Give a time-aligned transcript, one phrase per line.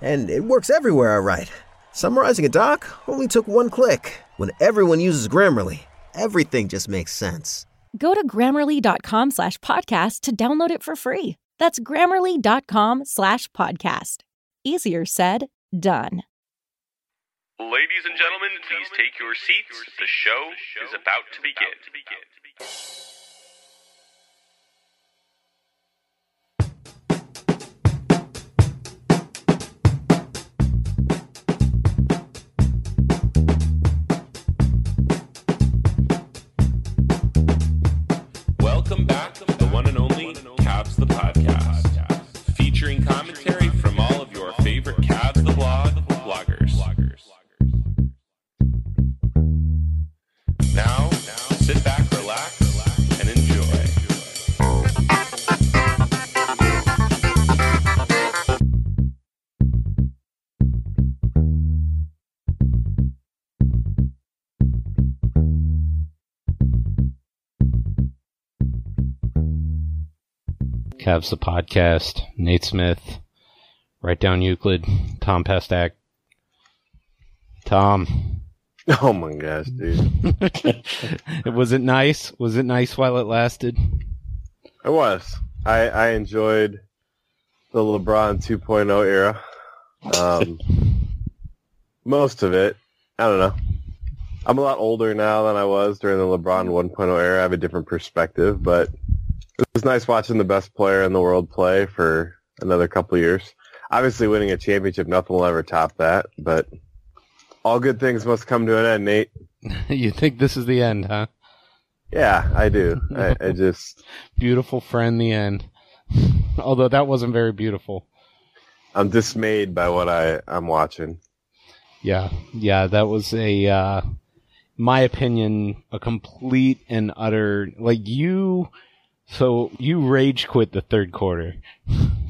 [0.00, 1.52] And it works everywhere I write.
[1.92, 4.20] Summarizing a doc only took one click.
[4.36, 5.80] When everyone uses Grammarly,
[6.14, 7.66] everything just makes sense.
[7.96, 11.36] Go to grammarly.com slash podcast to download it for free.
[11.58, 14.18] That's grammarly.com slash podcast.
[14.64, 15.46] Easier said,
[15.76, 16.22] done.
[17.58, 19.82] Ladies and gentlemen, please take your seats.
[19.98, 20.50] The show
[20.84, 23.07] is about to begin.
[71.08, 72.20] Cavs the podcast.
[72.36, 73.00] Nate Smith,
[74.02, 74.84] Right Down Euclid.
[75.22, 75.92] Tom Pestak.
[77.64, 78.42] Tom,
[79.00, 80.04] Oh my gosh, dude.
[81.54, 82.38] was it nice?
[82.38, 83.78] Was it nice while it lasted?
[84.84, 85.34] It was.
[85.64, 86.78] I, I enjoyed
[87.72, 89.40] the LeBron 2.0 era.
[90.14, 90.58] Um,
[92.04, 92.76] most of it.
[93.18, 93.54] I don't know.
[94.44, 97.38] I'm a lot older now than I was during the LeBron 1.0 era.
[97.38, 98.90] I have a different perspective, but
[99.58, 103.22] it was nice watching the best player in the world play for another couple of
[103.22, 103.54] years.
[103.90, 106.68] Obviously, winning a championship, nothing will ever top that, but
[107.64, 109.30] all good things must come to an end, Nate.
[109.88, 111.26] you think this is the end, huh?
[112.12, 113.00] Yeah, I do.
[113.14, 114.04] I, I just,
[114.38, 115.66] Beautiful friend, the end.
[116.58, 118.06] Although that wasn't very beautiful.
[118.94, 121.20] I'm dismayed by what I, I'm watching.
[122.02, 124.02] Yeah, yeah, that was a, uh,
[124.76, 128.68] my opinion, a complete and utter, like you,
[129.30, 131.54] so you rage quit the third quarter.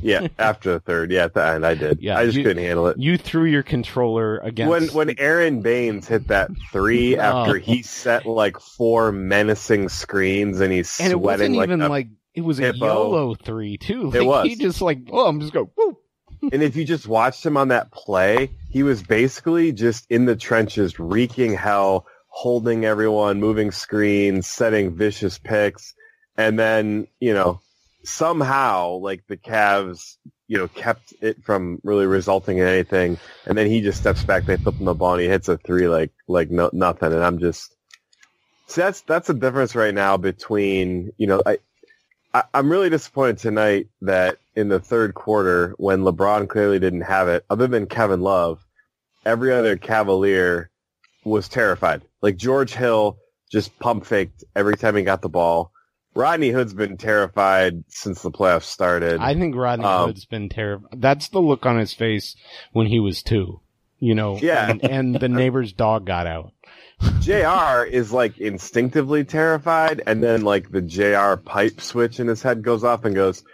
[0.00, 1.10] Yeah, after the third.
[1.10, 2.00] Yeah, the I did.
[2.00, 2.98] Yeah, I just you- couldn't handle it.
[2.98, 4.70] You threw your controller against.
[4.94, 7.20] When when Aron Baynes hit that three Oh.
[7.20, 11.82] after he set like four menacing screens and he's and it sweating wasn't like, even
[11.82, 12.86] a- like, it was a hippo.
[12.86, 14.10] YOLO three too.
[14.10, 14.46] Like, was.
[14.46, 15.98] He just like, oh, I'm just go, woo.
[16.52, 20.36] and if you just watched him on that play, he was basically just in the
[20.36, 25.94] trenches, wreaking hell, holding everyone, moving screens, setting vicious picks,
[26.38, 27.60] and then you know
[28.04, 30.16] somehow like the Cavs,
[30.46, 34.46] you know, kept it from really resulting in anything, and then he just steps back,
[34.46, 37.22] they flip him the ball, and he hits a three like like no, nothing, and
[37.22, 37.74] I'm just.
[38.68, 41.58] See, that's that's the difference right now between you know I,
[42.32, 47.28] I I'm really disappointed tonight that in the third quarter when LeBron clearly didn't have
[47.28, 48.64] it, other than Kevin Love,
[49.26, 50.70] every other Cavalier
[51.24, 52.02] was terrified.
[52.22, 53.18] Like George Hill
[53.50, 55.72] just pump faked every time he got the ball.
[56.14, 59.20] Rodney Hood's been terrified since the playoffs started.
[59.20, 61.00] I think Rodney Um, Hood's been terrified.
[61.00, 62.34] That's the look on his face
[62.72, 63.60] when he was two.
[64.00, 64.70] You know, Yeah.
[64.70, 66.52] and, and the neighbor's dog got out.
[67.20, 72.62] JR is like instinctively terrified, and then like the JR pipe switch in his head
[72.62, 73.44] goes off and goes,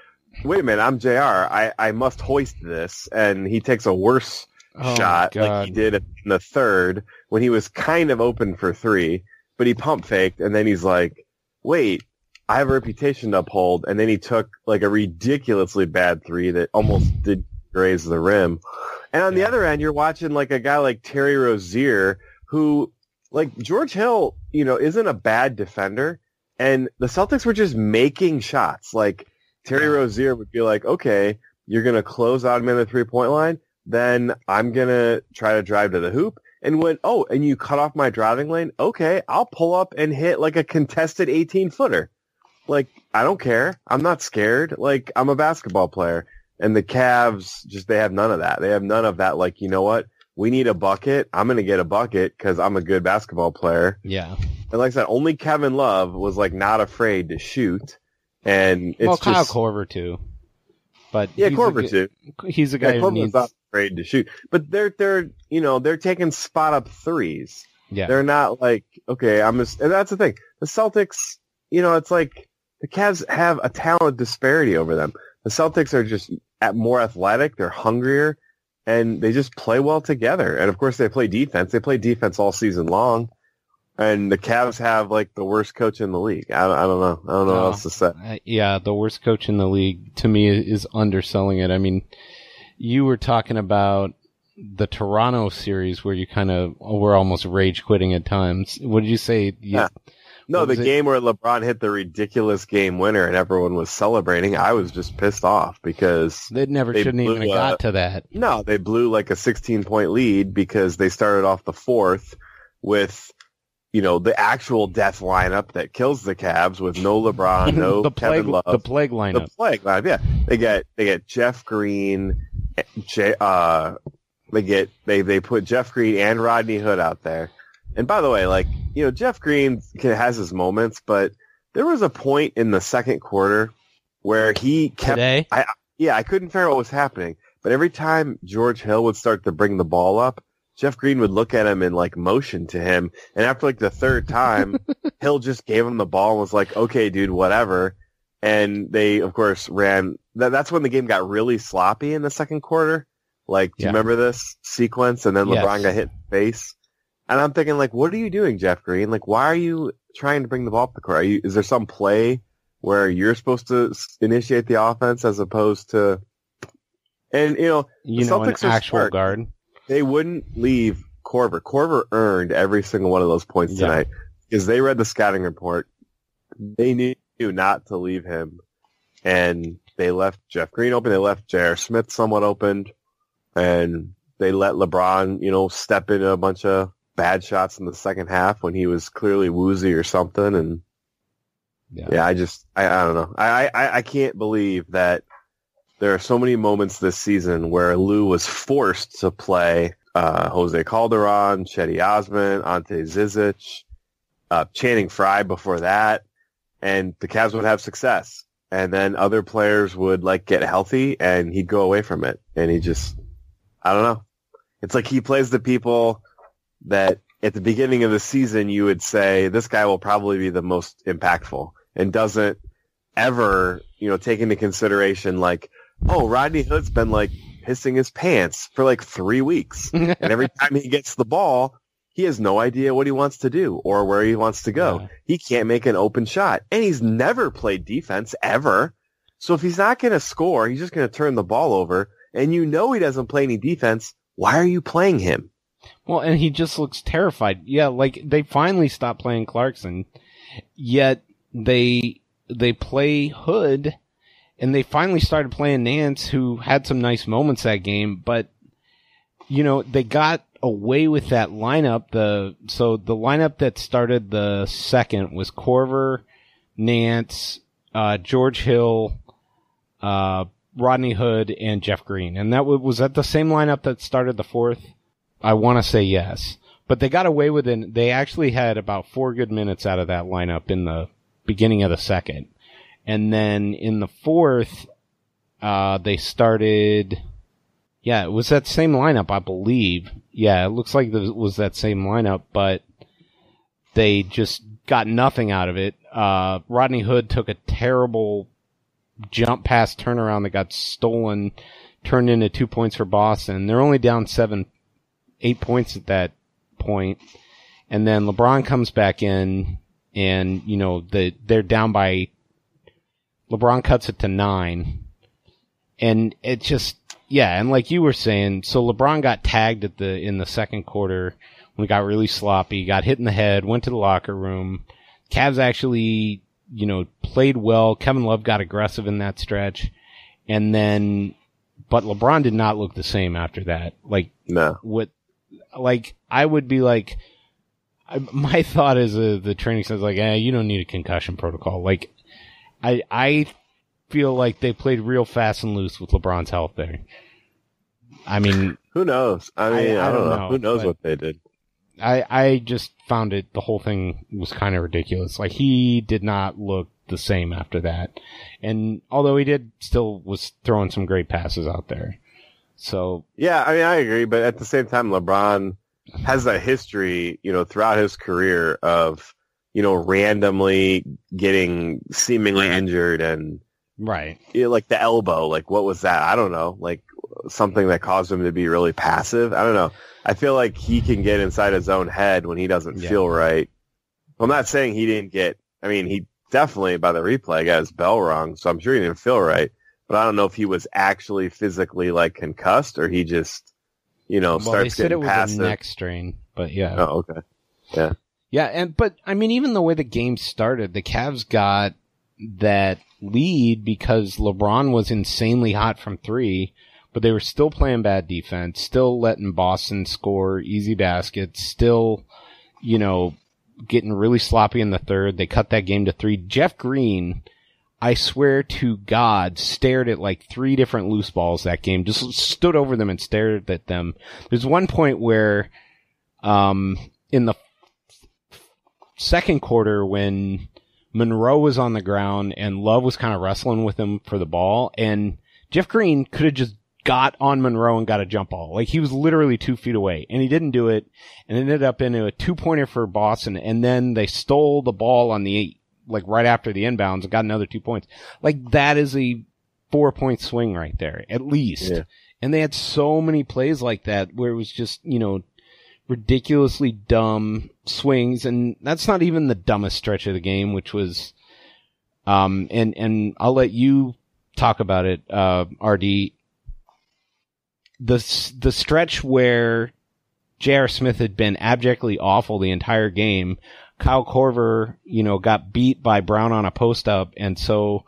[0.45, 1.19] "Wait a minute, I'm JR.
[1.51, 5.95] I I must hoist this." And he takes a worse Oh, shot like he did
[5.95, 9.25] in the third when he was kind of open for three,
[9.57, 11.27] but he pump faked, and then he's like,
[11.63, 12.03] "Wait."
[12.49, 16.51] I have a reputation to uphold, and then he took like a ridiculously bad three
[16.51, 18.61] that almost did graze the rim.
[19.13, 22.93] And on the other end, you're watching like a guy like Terry Rozier, who
[23.31, 26.21] like George Hill, you know, isn't a bad defender,
[26.59, 28.93] and the Celtics were just making shots.
[28.93, 29.27] Like
[29.65, 29.93] Terry Yeah.
[29.93, 33.59] Rozier would be like, okay, you're gonna close out him in the three point line,
[33.87, 36.39] then I'm gonna try to drive to the hoop.
[36.63, 40.15] And when oh, and you cut off my driving lane, okay, I'll pull up and
[40.15, 42.11] hit like a contested 18 footer.
[42.67, 44.75] Like I don't care, I'm not scared.
[44.79, 46.27] Like I'm a basketball player.
[46.61, 48.61] And the Cavs just they have none of that.
[48.61, 49.37] They have none of that.
[49.37, 50.07] Like you know what?
[50.37, 51.29] We need a bucket.
[51.33, 53.99] I'm gonna get a bucket because I'm a good basketball player.
[54.03, 54.37] Yeah.
[54.71, 57.99] And like I said, only Kevin Love was like not afraid to shoot.
[58.45, 60.19] And it's well, Kyle just Korver too.
[61.13, 62.09] But yeah, Korver too.
[62.49, 63.35] He's a Yeah, guy who Korver's needs.
[63.35, 64.29] not afraid to shoot.
[64.51, 67.65] But they're they're you know they're taking spot up threes.
[67.91, 68.07] Yeah.
[68.07, 70.35] They're not like okay, I'm just and that's the thing.
[70.61, 71.39] The Celtics,
[71.71, 72.49] you know, it's like
[72.85, 75.15] the Cavs have a talent disparity over them.
[75.45, 77.57] The Celtics are just at more athletic.
[77.57, 78.37] They're hungrier,
[78.87, 80.55] and they just play well together.
[80.55, 81.73] And of course, they play defense.
[81.73, 83.31] They play defense all season long.
[83.97, 86.51] And the Cavs have like the worst coach in the league.
[86.51, 87.21] I, I don't know.
[87.27, 87.61] I don't know No.
[87.63, 88.07] what else to say.
[88.23, 91.71] Uh, yeah, the worst coach in the league to me is underselling it.
[91.71, 92.03] I mean,
[92.77, 94.11] you were talking about
[94.57, 98.79] the Toronto series where you kind of were almost rage quitting at times.
[98.83, 99.45] What did you say?
[99.45, 99.89] You- Yeah.
[100.49, 100.85] No, the it?
[100.85, 105.17] game where LeBron hit the ridiculous game winner and everyone was celebrating, I was just
[105.17, 108.27] pissed off because They never They shouldn't even have got to that.
[108.33, 112.35] no, they blew like a 16 point lead because they started off the fourth
[112.83, 113.31] with,
[113.93, 118.11] you know, the actual death lineup that kills the Cavs with no LeBron, no the
[118.11, 118.65] plague, Kevin Love.
[118.67, 119.45] the plague lineup.
[119.45, 120.19] The plague lineup, yeah.
[120.47, 122.47] They get they get Jeff Green,
[123.07, 123.95] J, uh,
[124.53, 127.51] they get they they put Jeff Green and Rodney Hood out there.
[127.97, 131.33] And by the way, like you know, Jeff Green has his moments, but
[131.75, 133.73] there was a point in the second quarter
[134.23, 135.47] where he kept Today,
[135.99, 137.37] yeah, I couldn't figure out what was happening.
[137.63, 140.43] But every time George Hill would start to bring the ball up,
[140.77, 143.11] Jeff Green would look at him and like motion to him.
[143.35, 144.77] And after like the third time,
[145.21, 147.95] Hill just gave him the ball and was like, okay, dude, whatever.
[148.43, 150.19] And they, of course, ran.
[150.35, 153.07] That, that's when the game got really sloppy in the second quarter.
[153.47, 153.87] Like, do Yeah.
[153.87, 155.25] you remember this sequence?
[155.27, 155.65] And then Yes.
[155.65, 156.75] LeBron got hit in the face.
[157.29, 159.11] And I'm thinking, like, what are you doing, Jeff Green?
[159.11, 161.19] Like, why are you trying to bring the ball up the court?
[161.19, 162.43] Are you, is there some play
[162.81, 166.21] where you're supposed to initiate the offense as opposed to,
[167.33, 169.13] and you know, you know, an Celtics are actual smart.
[169.13, 169.47] guard.
[169.89, 171.61] they wouldn't leave Korver.
[171.61, 174.09] Korver earned every single one of those points tonight
[174.49, 175.89] because they read the scouting report.
[176.59, 178.61] They knew not to leave him,
[179.25, 181.11] and they left Jeff Green open.
[181.11, 181.77] They left J.R.
[181.77, 182.93] Smith somewhat opened,
[183.57, 187.95] and they let LeBron, you know, step into a bunch of bad shots in the
[187.95, 190.55] second half when he was clearly woozy or something.
[190.55, 190.83] And
[191.93, 192.09] Yeah.
[192.11, 193.35] yeah, I just, I, I don't know.
[193.37, 195.23] I, I, I can't believe that
[196.01, 200.85] there are so many moments this season where Lue was forced to play uh, Jose
[200.85, 203.85] Calderon, Cedi Osman, Ante Zizic,
[204.51, 206.23] uh, Channing Frye before that,
[206.83, 208.45] and the Cavs would have success.
[208.71, 212.41] And then other players would like get healthy and he'd go away from it.
[212.57, 213.17] And he just,
[213.81, 214.25] I don't know.
[214.83, 216.24] It's like he plays the people
[216.85, 220.51] that at the beginning of the season you would say this guy will probably be
[220.51, 222.59] the most impactful and doesn't
[223.17, 225.71] ever, you know, take into consideration like,
[226.09, 227.31] oh, Rodney Hood's been like
[227.67, 229.91] pissing his pants for like three weeks.
[229.95, 231.77] and every time he gets the ball,
[232.15, 235.01] he has no idea what he wants to do or where he wants to go.
[235.01, 235.07] Yeah.
[235.25, 236.63] He can't make an open shot.
[236.71, 238.95] And he's never played defense ever.
[239.39, 242.11] So if he's not going to score, he's just going to turn the ball over.
[242.33, 244.15] And you know he doesn't play any defense.
[244.37, 245.51] Why are you playing him?
[246.07, 247.63] Well, and he just looks terrified.
[247.65, 250.05] Yeah, like they finally stopped playing Clarkson,
[250.77, 251.23] yet
[251.53, 253.97] they they play Hood,
[254.59, 258.23] and they finally started playing Nance, who had some nice moments that game.
[258.25, 258.49] But
[259.49, 262.11] you know they got away with that lineup.
[262.11, 266.21] The so the lineup that started the second was Korver,
[266.77, 267.61] Nance,
[267.95, 269.19] uh, George Hill,
[270.03, 270.47] uh,
[270.77, 274.37] Rodney Hood, and Jeff Green, and that wa- was that the same lineup that started
[274.37, 274.81] the fourth.
[275.45, 276.57] I want to say yes,
[276.89, 277.95] but they got away with it.
[277.95, 281.09] They actually had about four good minutes out of that lineup in the
[281.45, 282.49] beginning of the second,
[283.07, 284.87] and then in the fourth,
[285.61, 287.23] uh, they started.
[288.03, 290.11] Yeah, it was that same lineup, I believe.
[290.31, 292.83] Yeah, it looks like it was that same lineup, but
[293.95, 295.95] they just got nothing out of it.
[296.13, 298.47] Uh, Rodney Hood took a terrible
[299.31, 301.53] jump pass turnaround that got stolen,
[302.03, 303.67] turned into two points for Boston.
[303.67, 304.67] They're only down seven,
[305.45, 306.33] eight points at that
[306.81, 307.19] point.
[307.89, 309.79] And then LeBron comes back in
[310.15, 312.29] and, you know, the, they're down by,
[313.51, 315.05] LeBron cuts it to nine.
[316.01, 316.97] And it just,
[317.29, 320.85] yeah, and like you were saying, so LeBron got tagged at the, in the second
[320.85, 321.35] quarter
[321.77, 324.85] when got really sloppy, got hit in the head, went to the locker room.
[325.31, 327.95] Cavs actually, you know, played well.
[327.97, 329.91] Kevin Love got aggressive in that stretch.
[330.49, 331.35] And then,
[331.89, 333.95] but LeBron did not look the same after that.
[334.05, 334.79] Like, No.
[334.83, 335.11] what,
[335.79, 337.17] like, I would be like,
[338.09, 341.37] I, my thought is uh, the training says like, eh, you don't need a concussion
[341.37, 341.83] protocol.
[341.83, 342.11] Like,
[342.83, 343.47] I, I
[344.11, 347.01] feel like they played real fast and loose with LeBron's health there.
[348.27, 349.51] I mean, Who knows?
[349.57, 350.49] I mean, I, don't, know.
[350.49, 351.41] Who knows what they did?
[352.01, 355.39] I I just found it the whole thing was kind of ridiculous.
[355.39, 358.19] Like he did not look the same after that,
[358.63, 362.19] and although he did, still was throwing some great passes out there.
[362.77, 365.77] So Yeah, I mean, I agree, but at the same time, LeBron
[366.25, 369.35] has a history, you know, throughout his career of,
[369.73, 371.05] you know, randomly
[371.37, 373.61] getting seemingly injured and
[373.99, 376.23] right, you know, like the elbow, like what was that?
[376.23, 377.03] I don't know, like
[377.49, 379.53] something that caused him to be really passive.
[379.53, 379.93] I don't know.
[380.25, 383.09] I feel like he can get inside his own head when he doesn't Yeah.
[383.09, 383.69] feel right.
[384.41, 385.59] I'm not saying he didn't get.
[385.83, 389.01] I mean, he definitely by the replay got his bell rung, so I'm sure he
[389.01, 389.71] didn't feel right.
[390.09, 393.73] But I don't know if he was actually physically like concussed or he just,
[394.29, 395.61] you know, well, starts said it getting was passive.
[395.61, 397.41] a neck strain, but yeah, Oh, okay.
[397.95, 398.13] Yeah.
[398.51, 401.95] yeah, and but I mean, even the way the game started, the Cavs got
[402.59, 406.73] that lead because LeBron was insanely hot from three,
[407.13, 412.25] but they were still playing bad defense, still letting Boston score easy baskets, still,
[412.83, 413.35] you know,
[413.89, 415.37] getting really sloppy in the third.
[415.37, 416.37] They cut that game to three.
[416.37, 417.43] Jeff Green,
[418.05, 422.77] I swear to God, stared at like three different loose balls that game, just stood
[422.77, 424.15] over them and stared at them.
[424.51, 425.71] There's one point where,
[426.43, 426.99] um,
[427.33, 427.55] in the
[429.17, 430.69] second quarter when
[431.15, 434.45] Monroe was on the ground and Love was kind of wrestling with him for the
[434.45, 435.39] ball and
[435.71, 438.75] Jeff Green could have just got on Monroe and got a jump ball.
[438.75, 441.07] Like he was literally two feet away and he didn't do it
[441.49, 445.31] and ended up into a two pointer for Boston and then they stole the ball
[445.31, 448.07] on the like right after the inbounds and got another two points.
[448.43, 449.43] Like that is a
[449.91, 451.91] four point swing right there, at least.
[451.91, 452.03] Yeah.
[452.43, 455.43] And they had so many plays like that where it was just, you know,
[456.09, 461.33] ridiculously dumb swings and that's not even the dumbest stretch of the game, which was
[462.27, 464.15] um and and I'll let you
[464.57, 466.33] talk about it, uh RD.
[468.01, 469.93] The the stretch where
[470.59, 470.89] J.R.
[470.89, 473.59] Smith had been abjectly awful the entire game.
[473.99, 478.05] Kyle Korver, you know, got beat by Brown on a post up and so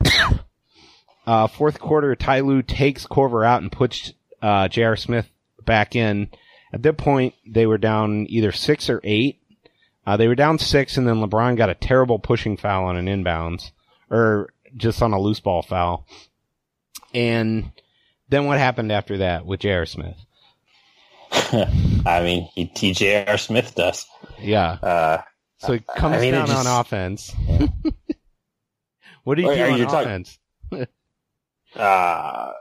[1.26, 4.12] uh, fourth quarter, Ty Lue takes Korver out and puts
[4.42, 4.96] uh, J.R.
[4.96, 5.28] Smith
[5.64, 6.30] back in.
[6.72, 9.40] At that point, they were down either six or eight.
[10.06, 13.06] Uh, they were down six, and then LeBron got a terrible pushing foul on an
[13.06, 13.72] inbounds,
[14.10, 16.06] or just on a loose ball foul.
[17.14, 17.72] And
[18.28, 19.86] then what happened after that with J.R.
[19.86, 20.16] Smith?
[22.06, 24.06] I mean, he TJR Smith does.
[24.40, 24.72] Yeah.
[24.72, 25.22] Uh,
[25.58, 27.32] So he comes I mean, down just- on offense.
[29.24, 30.38] what do you do on you talking- offense?
[31.76, 32.52] uh,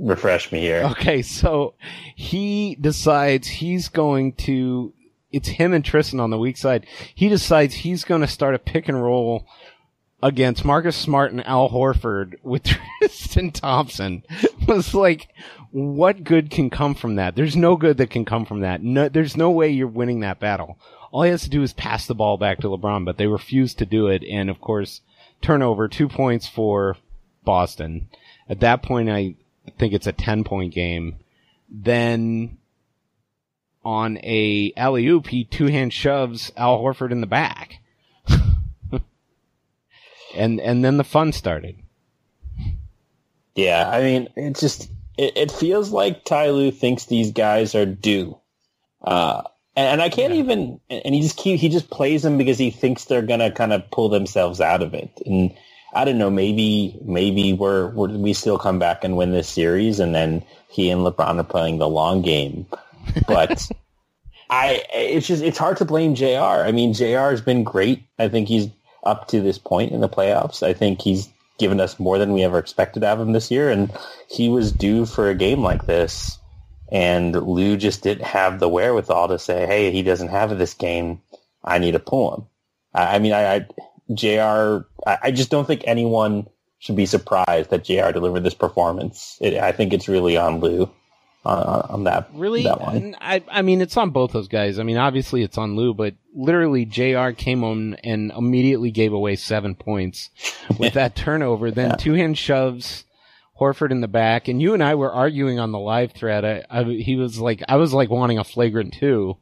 [0.00, 0.84] refresh me here.
[0.92, 1.74] Okay, so
[2.16, 4.92] he decides he's going to.
[5.30, 6.86] It's him and Tristan on the weak side.
[7.14, 9.44] He decides he's going to start a pick and roll
[10.22, 12.62] against Marcus Smart and Al Horford with
[13.00, 14.22] Tristan Thompson.
[14.30, 15.28] It was like,
[15.74, 17.34] what good can come from that?
[17.34, 18.80] There's no good that can come from that.
[18.80, 20.78] No, there's no way you're winning that battle.
[21.10, 23.74] All he has to do is pass the ball back to LeBron, but they refuse
[23.74, 24.22] to do it.
[24.22, 25.00] And of course,
[25.42, 26.96] turnover, two points for
[27.42, 28.08] Boston.
[28.48, 29.34] At that point, I
[29.76, 31.16] think it's a 10 point game.
[31.68, 32.58] Then
[33.84, 37.80] on a alley oop, he two hand shoves Al Horford in the back.
[40.36, 41.78] and, and then the fun started.
[43.56, 47.86] Yeah, I mean, it's just it, it feels like Ty Lue thinks these guys are
[47.86, 48.38] due,
[49.02, 49.42] uh,
[49.76, 50.80] and, and I can't even.
[50.90, 53.90] And he just keep he just plays them because he thinks they're gonna kind of
[53.90, 55.10] pull themselves out of it.
[55.26, 55.54] And
[55.94, 60.00] I don't know, maybe maybe we're, we're we still come back and win this series,
[60.00, 62.66] and then he and LeBron are playing the long game.
[63.26, 63.68] But
[64.50, 66.64] I, it's just it's hard to blame Jr.
[66.64, 67.30] I mean, Jr.
[67.30, 68.02] has been great.
[68.18, 68.68] I think he's
[69.04, 70.62] up to this point in the playoffs.
[70.62, 73.70] I think he's given us more than we ever expected out of him this year,
[73.70, 73.92] and
[74.28, 76.38] he was due for a game like this.
[76.92, 81.20] And Lue just didn't have the wherewithal to say, "Hey, he doesn't have this game.
[81.64, 82.46] I need to pull him."
[82.92, 83.66] I, I mean, I, I
[84.12, 84.86] Jr.
[85.06, 86.46] I, I just don't think anyone
[86.78, 88.12] should be surprised that Jr.
[88.12, 89.38] delivered this performance.
[89.40, 90.90] It, I think it's really on Lue
[91.44, 92.62] on, on that Really?
[92.64, 93.16] that one.
[93.20, 94.78] I, I mean, it's on both those guys.
[94.78, 99.36] I mean, obviously it's on Lue, but literally JR came on and immediately gave away
[99.36, 100.30] seven points
[100.78, 101.70] with that turnover.
[101.70, 101.96] Then Yeah.
[101.96, 103.04] two hand shoves
[103.60, 104.48] Horford in the back.
[104.48, 106.44] And you and I were arguing on the live thread.
[106.44, 109.36] I, I, he was like, I was like wanting a flagrant two.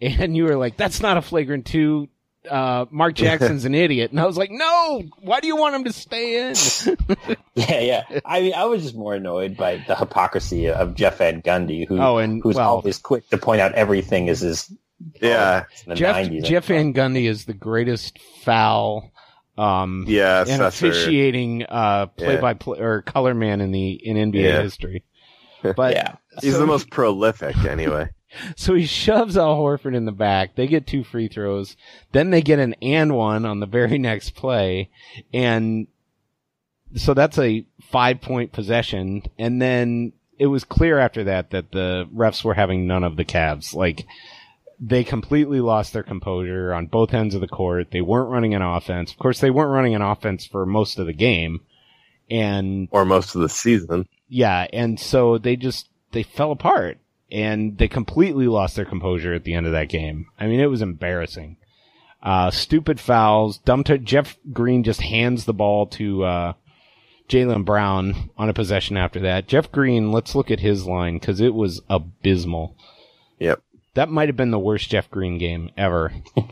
[0.00, 2.08] And you were like, that's not a flagrant two.
[2.48, 4.12] Uh, Mark Jackson's an idiot.
[4.12, 6.54] And I was like, no, why do you want him to stay in?
[7.54, 8.20] Yeah, yeah.
[8.24, 11.98] I mean, I was just more annoyed by the hypocrisy of Jeff Van Gundy, who
[12.00, 14.72] Oh, and, who's well- always quick to point out everything is his.
[15.20, 15.64] Yeah.
[15.86, 16.44] the Jeff 90s.
[16.44, 19.10] Jeff Van Gundy is the greatest foul
[19.58, 24.42] um Yeah, and officiating uh play by play or color man in the in NBA
[24.42, 24.62] Yeah.
[24.62, 25.04] history.
[25.76, 26.14] But Yeah.
[26.40, 28.08] He's so the most prolific anyway.
[28.56, 30.54] so he shoves Al Horford in the back.
[30.54, 31.76] They get two free throws.
[32.12, 34.88] Then they get an and one on the very next play.
[35.34, 35.86] And
[36.94, 39.22] so that's a five point possession.
[39.38, 43.24] And then it was clear after that that the refs were having none of the
[43.24, 43.74] Cavs.
[43.74, 44.06] Like
[44.80, 47.90] they completely lost their composure on both ends of the court.
[47.90, 49.12] They weren't running an offense.
[49.12, 51.60] Of course, they weren't running an offense for most of the game,
[52.30, 54.08] and or most of the season.
[54.28, 56.98] yeah, and so they just they fell apart
[57.30, 60.26] and they completely lost their composure at the end of that game.
[60.38, 61.56] I mean, it was embarrassing.
[62.22, 63.58] Uh, stupid fouls.
[63.58, 66.52] Dumb to Jeff Green just hands the ball to uh,
[67.28, 69.46] Jaylen Brown on a possession after that.
[69.46, 72.76] Jeff Green, let's look at his line because it was abysmal.
[73.38, 73.62] Yep.
[74.00, 76.10] That might have been the worst Jeff Green game ever.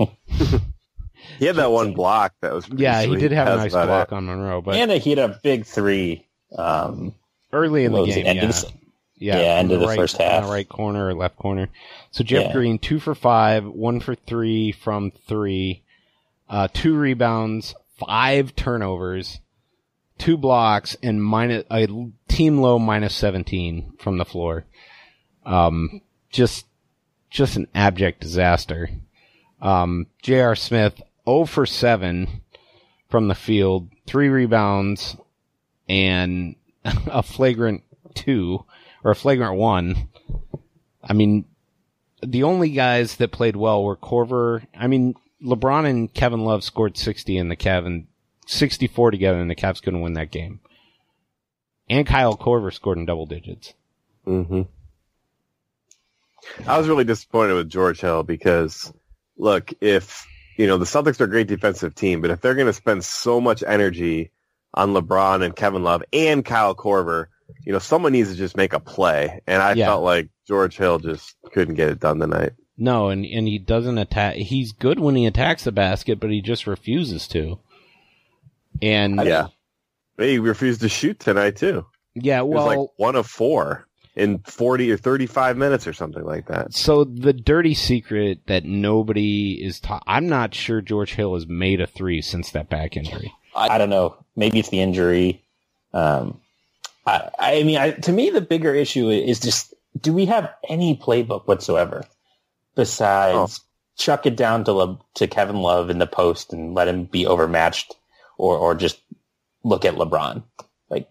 [1.39, 2.67] He had that one block that was.
[2.67, 4.15] pretty Yeah, he did have a nice block it.
[4.15, 6.27] on Monroe, but and he had a big three.
[6.57, 7.15] Um,
[7.53, 8.49] early in the what was game, end yeah.
[8.49, 8.73] of the-
[9.17, 10.45] Yeah, Yeah, from end of the right, first half.
[10.45, 11.69] the right corner or left corner.
[12.13, 12.53] So Jeff Yeah.
[12.53, 15.83] Green, two for five, one for three from three,
[16.49, 19.41] uh, two rebounds, five turnovers,
[20.19, 21.89] two blocks, and minus a
[22.29, 24.65] team low minus seventeen from the floor.
[25.45, 26.01] Um,
[26.31, 26.65] just
[27.31, 28.91] just an abject disaster.
[29.61, 30.57] Um, J.R.
[30.57, 32.43] Smith, 0 for 7
[33.09, 35.17] from the field, three rebounds,
[35.89, 37.83] and a flagrant
[38.15, 38.65] two
[39.05, 40.09] or a flagrant one.
[41.03, 41.45] I mean,
[42.23, 44.67] the only guys that played well were Korver.
[44.77, 48.09] I mean, LeBron and Kevin Love scored 60 and the Kevin
[48.47, 50.61] 64 together and the Cavs couldn't win that game.
[51.89, 53.75] And Kyle Korver scored in double digits.
[54.25, 54.63] hmm
[56.67, 58.93] I was really disappointed with George Hill because,
[59.37, 60.27] look, if
[60.57, 63.05] you know the Celtics are a great defensive team, but if they're going to spend
[63.05, 64.31] so much energy
[64.75, 67.27] on LeBron and Kevin Love and Kyle Korver,
[67.65, 69.41] you know, someone needs to just make a play.
[69.47, 69.87] And I Yeah.
[69.87, 72.53] felt like George Hill just couldn't get it done tonight.
[72.77, 74.37] No, and, and he doesn't attack.
[74.37, 77.59] He's good when he attacks the basket, but he just refuses to.
[78.81, 79.49] And Yeah,
[80.17, 81.87] he refused to shoot tonight too.
[82.15, 83.88] yeah, It was well, like one of four
[84.19, 86.75] in forty or thirty-five minutes or something like that.
[86.75, 91.81] So the dirty secret that nobody is ta- I'm not sure George Hill has made
[91.81, 93.33] a three since that back injury.
[93.55, 94.17] I, I don't know.
[94.37, 95.45] Maybe it's the injury.
[95.93, 96.41] Um,
[97.07, 100.97] I, I mean, I, to me, the bigger issue is just: do we have any
[100.97, 102.05] playbook whatsoever
[102.75, 103.61] besides
[103.97, 107.27] chuck it down to Le, to Kevin Love in the post and let him be
[107.27, 107.95] overmatched,
[108.37, 109.01] or or just
[109.63, 110.43] look at LeBron?
[110.91, 111.09] Like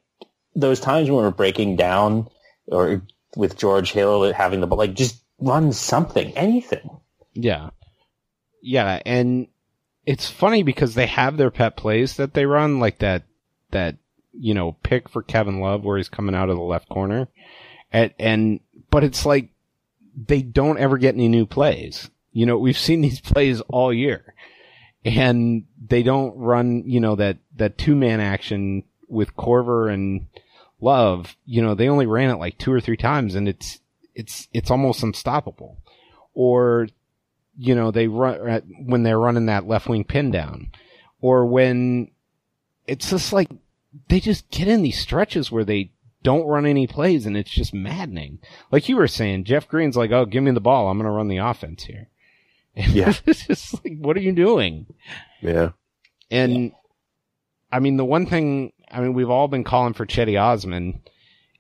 [0.56, 2.30] those times when we're breaking down,
[2.68, 3.02] or
[3.36, 6.90] with George Hill having the ball, like just run something, anything.
[7.34, 7.70] Yeah.
[8.62, 9.48] Yeah, and
[10.06, 13.24] it's funny because they have their pet plays that they run, like that
[13.72, 13.98] that,
[14.34, 17.28] you know, pick for Kevin Love where he's coming out of the left corner.
[17.92, 19.50] And and but it's like
[20.16, 22.10] they don't ever get any new plays.
[22.32, 24.34] You know, we've seen these plays all year.
[25.06, 30.28] And they don't run, you know, that that two man action with Korver and
[30.80, 33.80] Love, you know, they only ran it like two or three times and it's
[34.16, 35.78] it's it's almost unstoppable.
[36.34, 36.88] Or
[37.58, 40.72] you know, they run when they're running that left wing pin down,
[41.22, 42.12] or when
[42.86, 43.50] it's just like
[44.10, 45.92] they just get in these stretches where they
[46.24, 48.38] don't run any plays, and it's just maddening.
[48.72, 51.12] Like you were saying, Jeff Green's like, "Oh, give me the ball, I'm going to
[51.12, 52.10] run the offense here."
[52.76, 53.14] And Yeah.
[53.26, 54.86] it's just like, what are you doing?
[55.42, 55.72] Yeah,
[56.30, 56.74] And
[57.72, 61.02] I mean, the one thing, I mean, we've all been calling for Cedi Osman.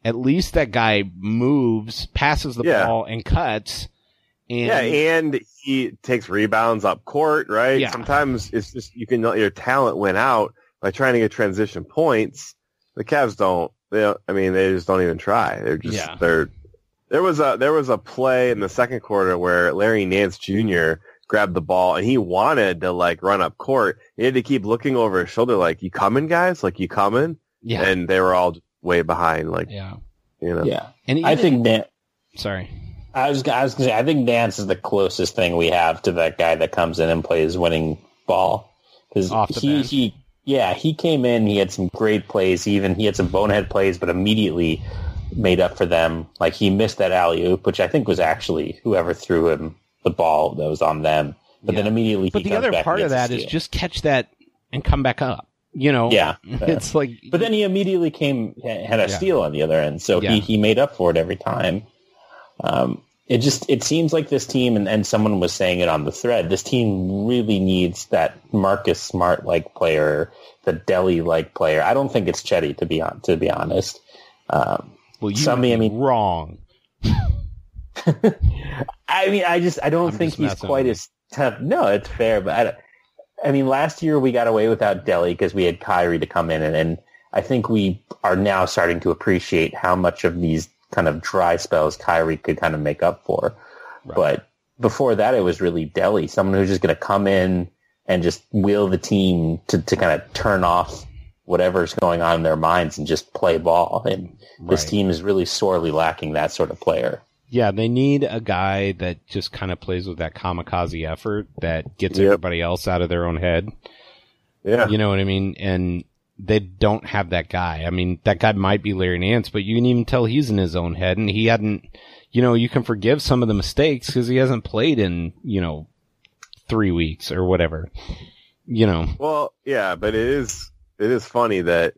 [0.03, 2.85] At least that guy moves, passes the Yeah.
[2.85, 3.89] ball, and cuts.
[4.49, 7.79] And yeah, and he takes rebounds up court, right?
[7.81, 7.91] Yeah.
[7.91, 11.83] Sometimes it's just you can let your talent win out by trying to get transition
[11.83, 12.55] points.
[12.95, 13.71] The Cavs don't.
[13.91, 15.59] They don't, I mean, they just don't even try.
[15.61, 16.15] They're just Yeah.
[16.19, 16.49] they're.
[17.09, 20.93] There was a there was a play in the second quarter where Larry Nance Jr.
[21.27, 23.99] grabbed the ball and he wanted to like run up court.
[24.15, 26.63] He had to keep looking over his shoulder, like, "You coming, guys?
[26.63, 29.95] Like, you coming?" yeah, And they were all way behind, like yeah.
[30.41, 30.63] you know.
[30.63, 31.91] Yeah, And I think that.
[32.35, 32.69] Sorry.
[33.13, 36.01] I was, I was gonna say, I think Nance is the closest thing we have
[36.03, 38.71] to that guy that comes in and plays winning ball.
[39.09, 39.89] Because Off the he, bench.
[39.89, 43.27] he, yeah, he came in, he had some great plays, he even he had some
[43.27, 44.83] bonehead plays, but immediately
[45.35, 46.27] made up for them.
[46.39, 49.75] Like he missed that alley oop, which I think was actually whoever threw him
[50.09, 51.35] the ball that was on them.
[51.63, 54.29] But then immediately, But he the other part of that is just catch that
[54.71, 55.47] and come back up.
[55.73, 56.35] You know, Yeah.
[56.43, 59.17] it's like, But then he immediately came had a Yeah.
[59.17, 60.31] steal on the other end, so Yeah.
[60.31, 61.83] he he made up for it every time.
[62.63, 66.05] Um, it just it seems like this team, and, and someone was saying it on
[66.05, 66.49] the thread.
[66.49, 70.31] This team really needs that Marcus Smart like player,
[70.63, 71.81] the Delly like player.
[71.83, 73.99] I don't think it's Cedi to be on to be honest.
[74.49, 76.59] Um, well, you somebody, I mean- wrong.
[79.09, 81.59] I mean, I just I don't I'm think he's quite as tough.
[81.61, 82.75] No, it's fair, but I, don't-
[83.45, 86.49] I mean, last year we got away without Delly because we had Kyrie to come
[86.49, 86.97] in, and, and
[87.33, 91.57] I think we are now starting to appreciate how much of these kind of dry
[91.57, 93.53] spells Kyrie could kind of make up for.
[94.15, 94.47] But
[94.79, 97.69] before that, it was really Delly, someone who's just going to come in
[98.07, 101.05] and just will the team to, to kind of turn off
[101.45, 104.01] whatever's going on in their minds and just play ball.
[104.09, 107.21] And this team is really sorely lacking that sort of player.
[107.49, 111.97] Yeah, they need a guy that just kind of plays with that kamikaze effort that
[111.97, 112.25] gets Yep.
[112.25, 113.69] everybody else out of their own head.
[114.63, 114.87] Yeah.
[114.89, 115.55] You know what I mean?
[115.57, 116.03] And
[116.37, 117.83] they don't have that guy.
[117.87, 120.57] I mean, that guy might be Larry Nance, but you can even tell he's in
[120.57, 121.85] his own head and he hadn't,
[122.31, 125.61] you know, you can forgive some of the mistakes because he hasn't played in, you
[125.61, 125.87] know,
[126.67, 127.89] three weeks or whatever.
[128.65, 131.93] You know, Well, yeah, but it is it is funny that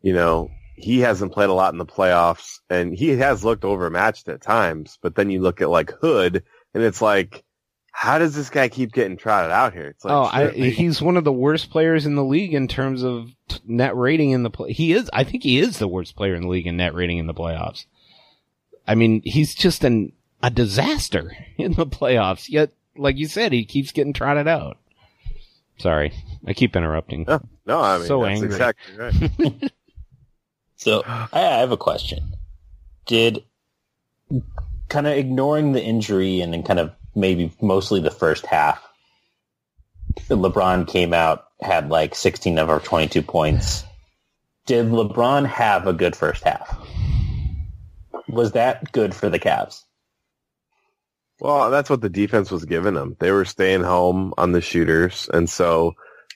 [0.00, 4.28] you know he hasn't played a lot in the playoffs, and he has looked overmatched
[4.28, 4.98] at times.
[5.02, 7.44] But then you look at like Hood, and it's like,
[7.90, 9.88] how does this guy keep getting trotted out here?
[9.88, 13.02] It's like, oh, I, he's one of the worst players in the league in terms
[13.02, 14.72] of t- net rating in the play.
[14.72, 17.18] He is, I think he is the worst player in the league in net rating
[17.18, 17.86] in the playoffs.
[18.86, 20.12] I mean, he's just an,
[20.42, 22.48] a disaster in the playoffs.
[22.48, 24.78] Yet, like you said, he keeps getting trotted out.
[25.78, 26.12] Sorry,
[26.46, 27.24] I keep interrupting.
[27.26, 28.48] no, no, I mean so that's angry.
[28.48, 29.72] exactly right.
[30.78, 32.36] So I, have a question.
[33.06, 33.44] Did
[34.88, 38.82] kind of ignoring the injury and then kind of maybe mostly the first half,
[40.28, 43.84] LeBron came out, had like 16 of our 22 points.
[44.66, 46.78] Did LeBron have a good first half?
[48.28, 49.82] Was that good for the Cavs?
[51.40, 53.16] Well, that's what the defense was giving them.
[53.20, 55.94] They were staying home on the shooters, and so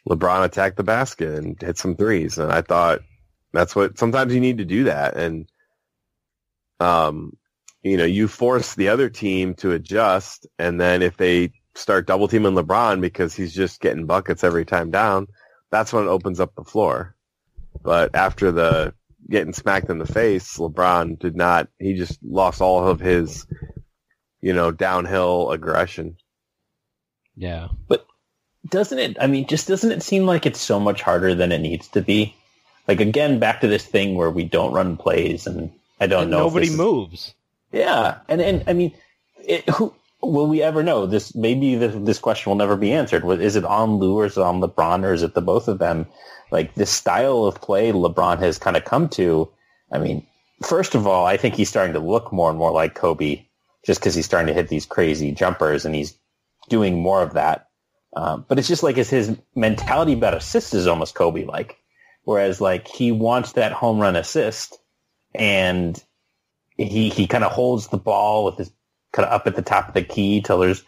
[0.08, 2.38] LeBron attacked the basket and hit some threes.
[2.38, 3.00] And I thought
[3.52, 5.16] that's what sometimes you need to do that.
[5.16, 5.50] And
[6.80, 7.36] um,
[7.82, 12.28] you know, you force the other team to adjust, and then if they start double
[12.28, 15.26] teaming LeBron because he's just getting buckets every time down,
[15.70, 17.14] that's when it opens up the floor.
[17.82, 18.94] But after the
[19.30, 21.68] getting smacked in the face, LeBron did not.
[21.78, 23.46] He just lost all of his
[24.42, 26.16] you know, downhill aggression.
[27.36, 27.68] Yeah.
[27.88, 28.04] But
[28.68, 31.58] doesn't it i mean just doesn't it seem like it's so much harder than it
[31.58, 32.36] needs to be
[32.88, 36.30] like again back to this thing where we don't run plays and i don't And
[36.30, 37.34] know if nobody this is- moves.
[37.72, 38.18] yeah.
[38.28, 38.92] And and i mean
[39.38, 41.06] it, who will we ever know?
[41.06, 43.24] This maybe this, this question will never be answered.
[43.40, 45.78] Is it on Lue or is it on lebron or is it the both of
[45.80, 46.06] them?
[46.52, 49.48] Like this style of play lebron has kind of come to
[49.90, 50.24] i mean
[50.62, 53.44] first of all i think he's starting to look more and more like kobe
[53.84, 56.14] just because he's starting to hit these crazy jumpers and he's
[56.68, 57.68] doing more of that.
[58.14, 61.78] Um, but it's just like his, his mentality about assists is almost Kobe like,
[62.24, 64.78] whereas like he wants that home run assist,
[65.34, 66.02] and
[66.76, 68.72] he he kind of holds the ball with his
[69.12, 70.84] kind of up at the top of the key till there's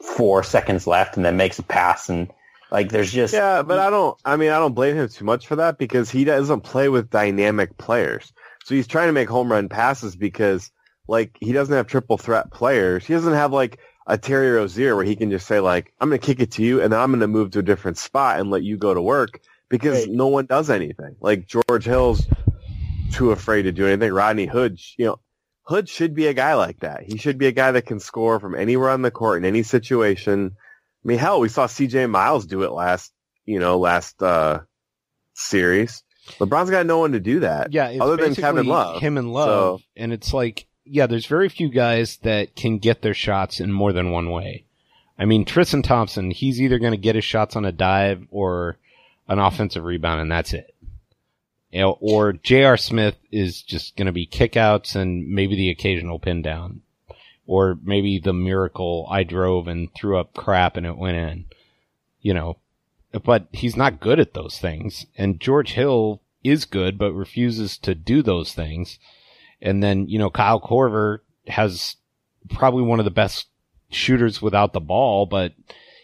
[0.00, 2.30] four seconds left, and then makes a pass, and
[2.70, 4.18] like there's just Yeah, but I don't.
[4.24, 7.10] I mean, I don't blame him too much for that because he doesn't play with
[7.10, 8.32] dynamic players.
[8.64, 10.70] So he's trying to make home run passes because,
[11.08, 13.04] like, he doesn't have triple threat players.
[13.04, 16.20] He doesn't have like a Terry Rozier where he can just say like, "I'm going
[16.20, 18.40] to kick it to you," and then I'm going to move to a different spot
[18.40, 19.40] and let you go to work
[19.72, 20.14] because Right.
[20.14, 21.16] no one does anything.
[21.20, 22.28] Like George Hill's
[23.12, 24.12] too afraid to do anything.
[24.12, 25.18] Rodney Hood, you know,
[25.64, 27.04] Hood should be a guy like that.
[27.04, 29.62] He should be a guy that can score from anywhere on the court in any
[29.62, 30.52] situation.
[30.54, 33.12] I mean, hell, we saw CJ Miles do it last,
[33.46, 34.60] you know, last uh
[35.34, 36.02] series.
[36.38, 37.72] LeBron's got no one to do that.
[37.72, 39.00] Yeah, it's other than Kevin Love.
[39.00, 43.02] him and Love, So- and it's like, yeah, there's very few guys that can get
[43.02, 44.64] their shots in more than one way.
[45.18, 48.78] I mean, Tristan Thompson, he's either going to get his shots on a dive or
[49.28, 50.74] an offensive rebound, and that's it.
[51.70, 52.76] You know, or J.R.
[52.76, 56.82] Smith is just going to be kickouts and maybe the occasional pin down,
[57.46, 61.46] or maybe the miracle I drove and threw up crap and it went in.
[62.20, 62.58] You know,
[63.24, 65.06] but he's not good at those things.
[65.16, 68.98] And George Hill is good, but refuses to do those things.
[69.60, 71.96] And then, you know, Kyle Korver has
[72.50, 73.46] probably one of the best
[73.90, 75.52] shooters without the ball, but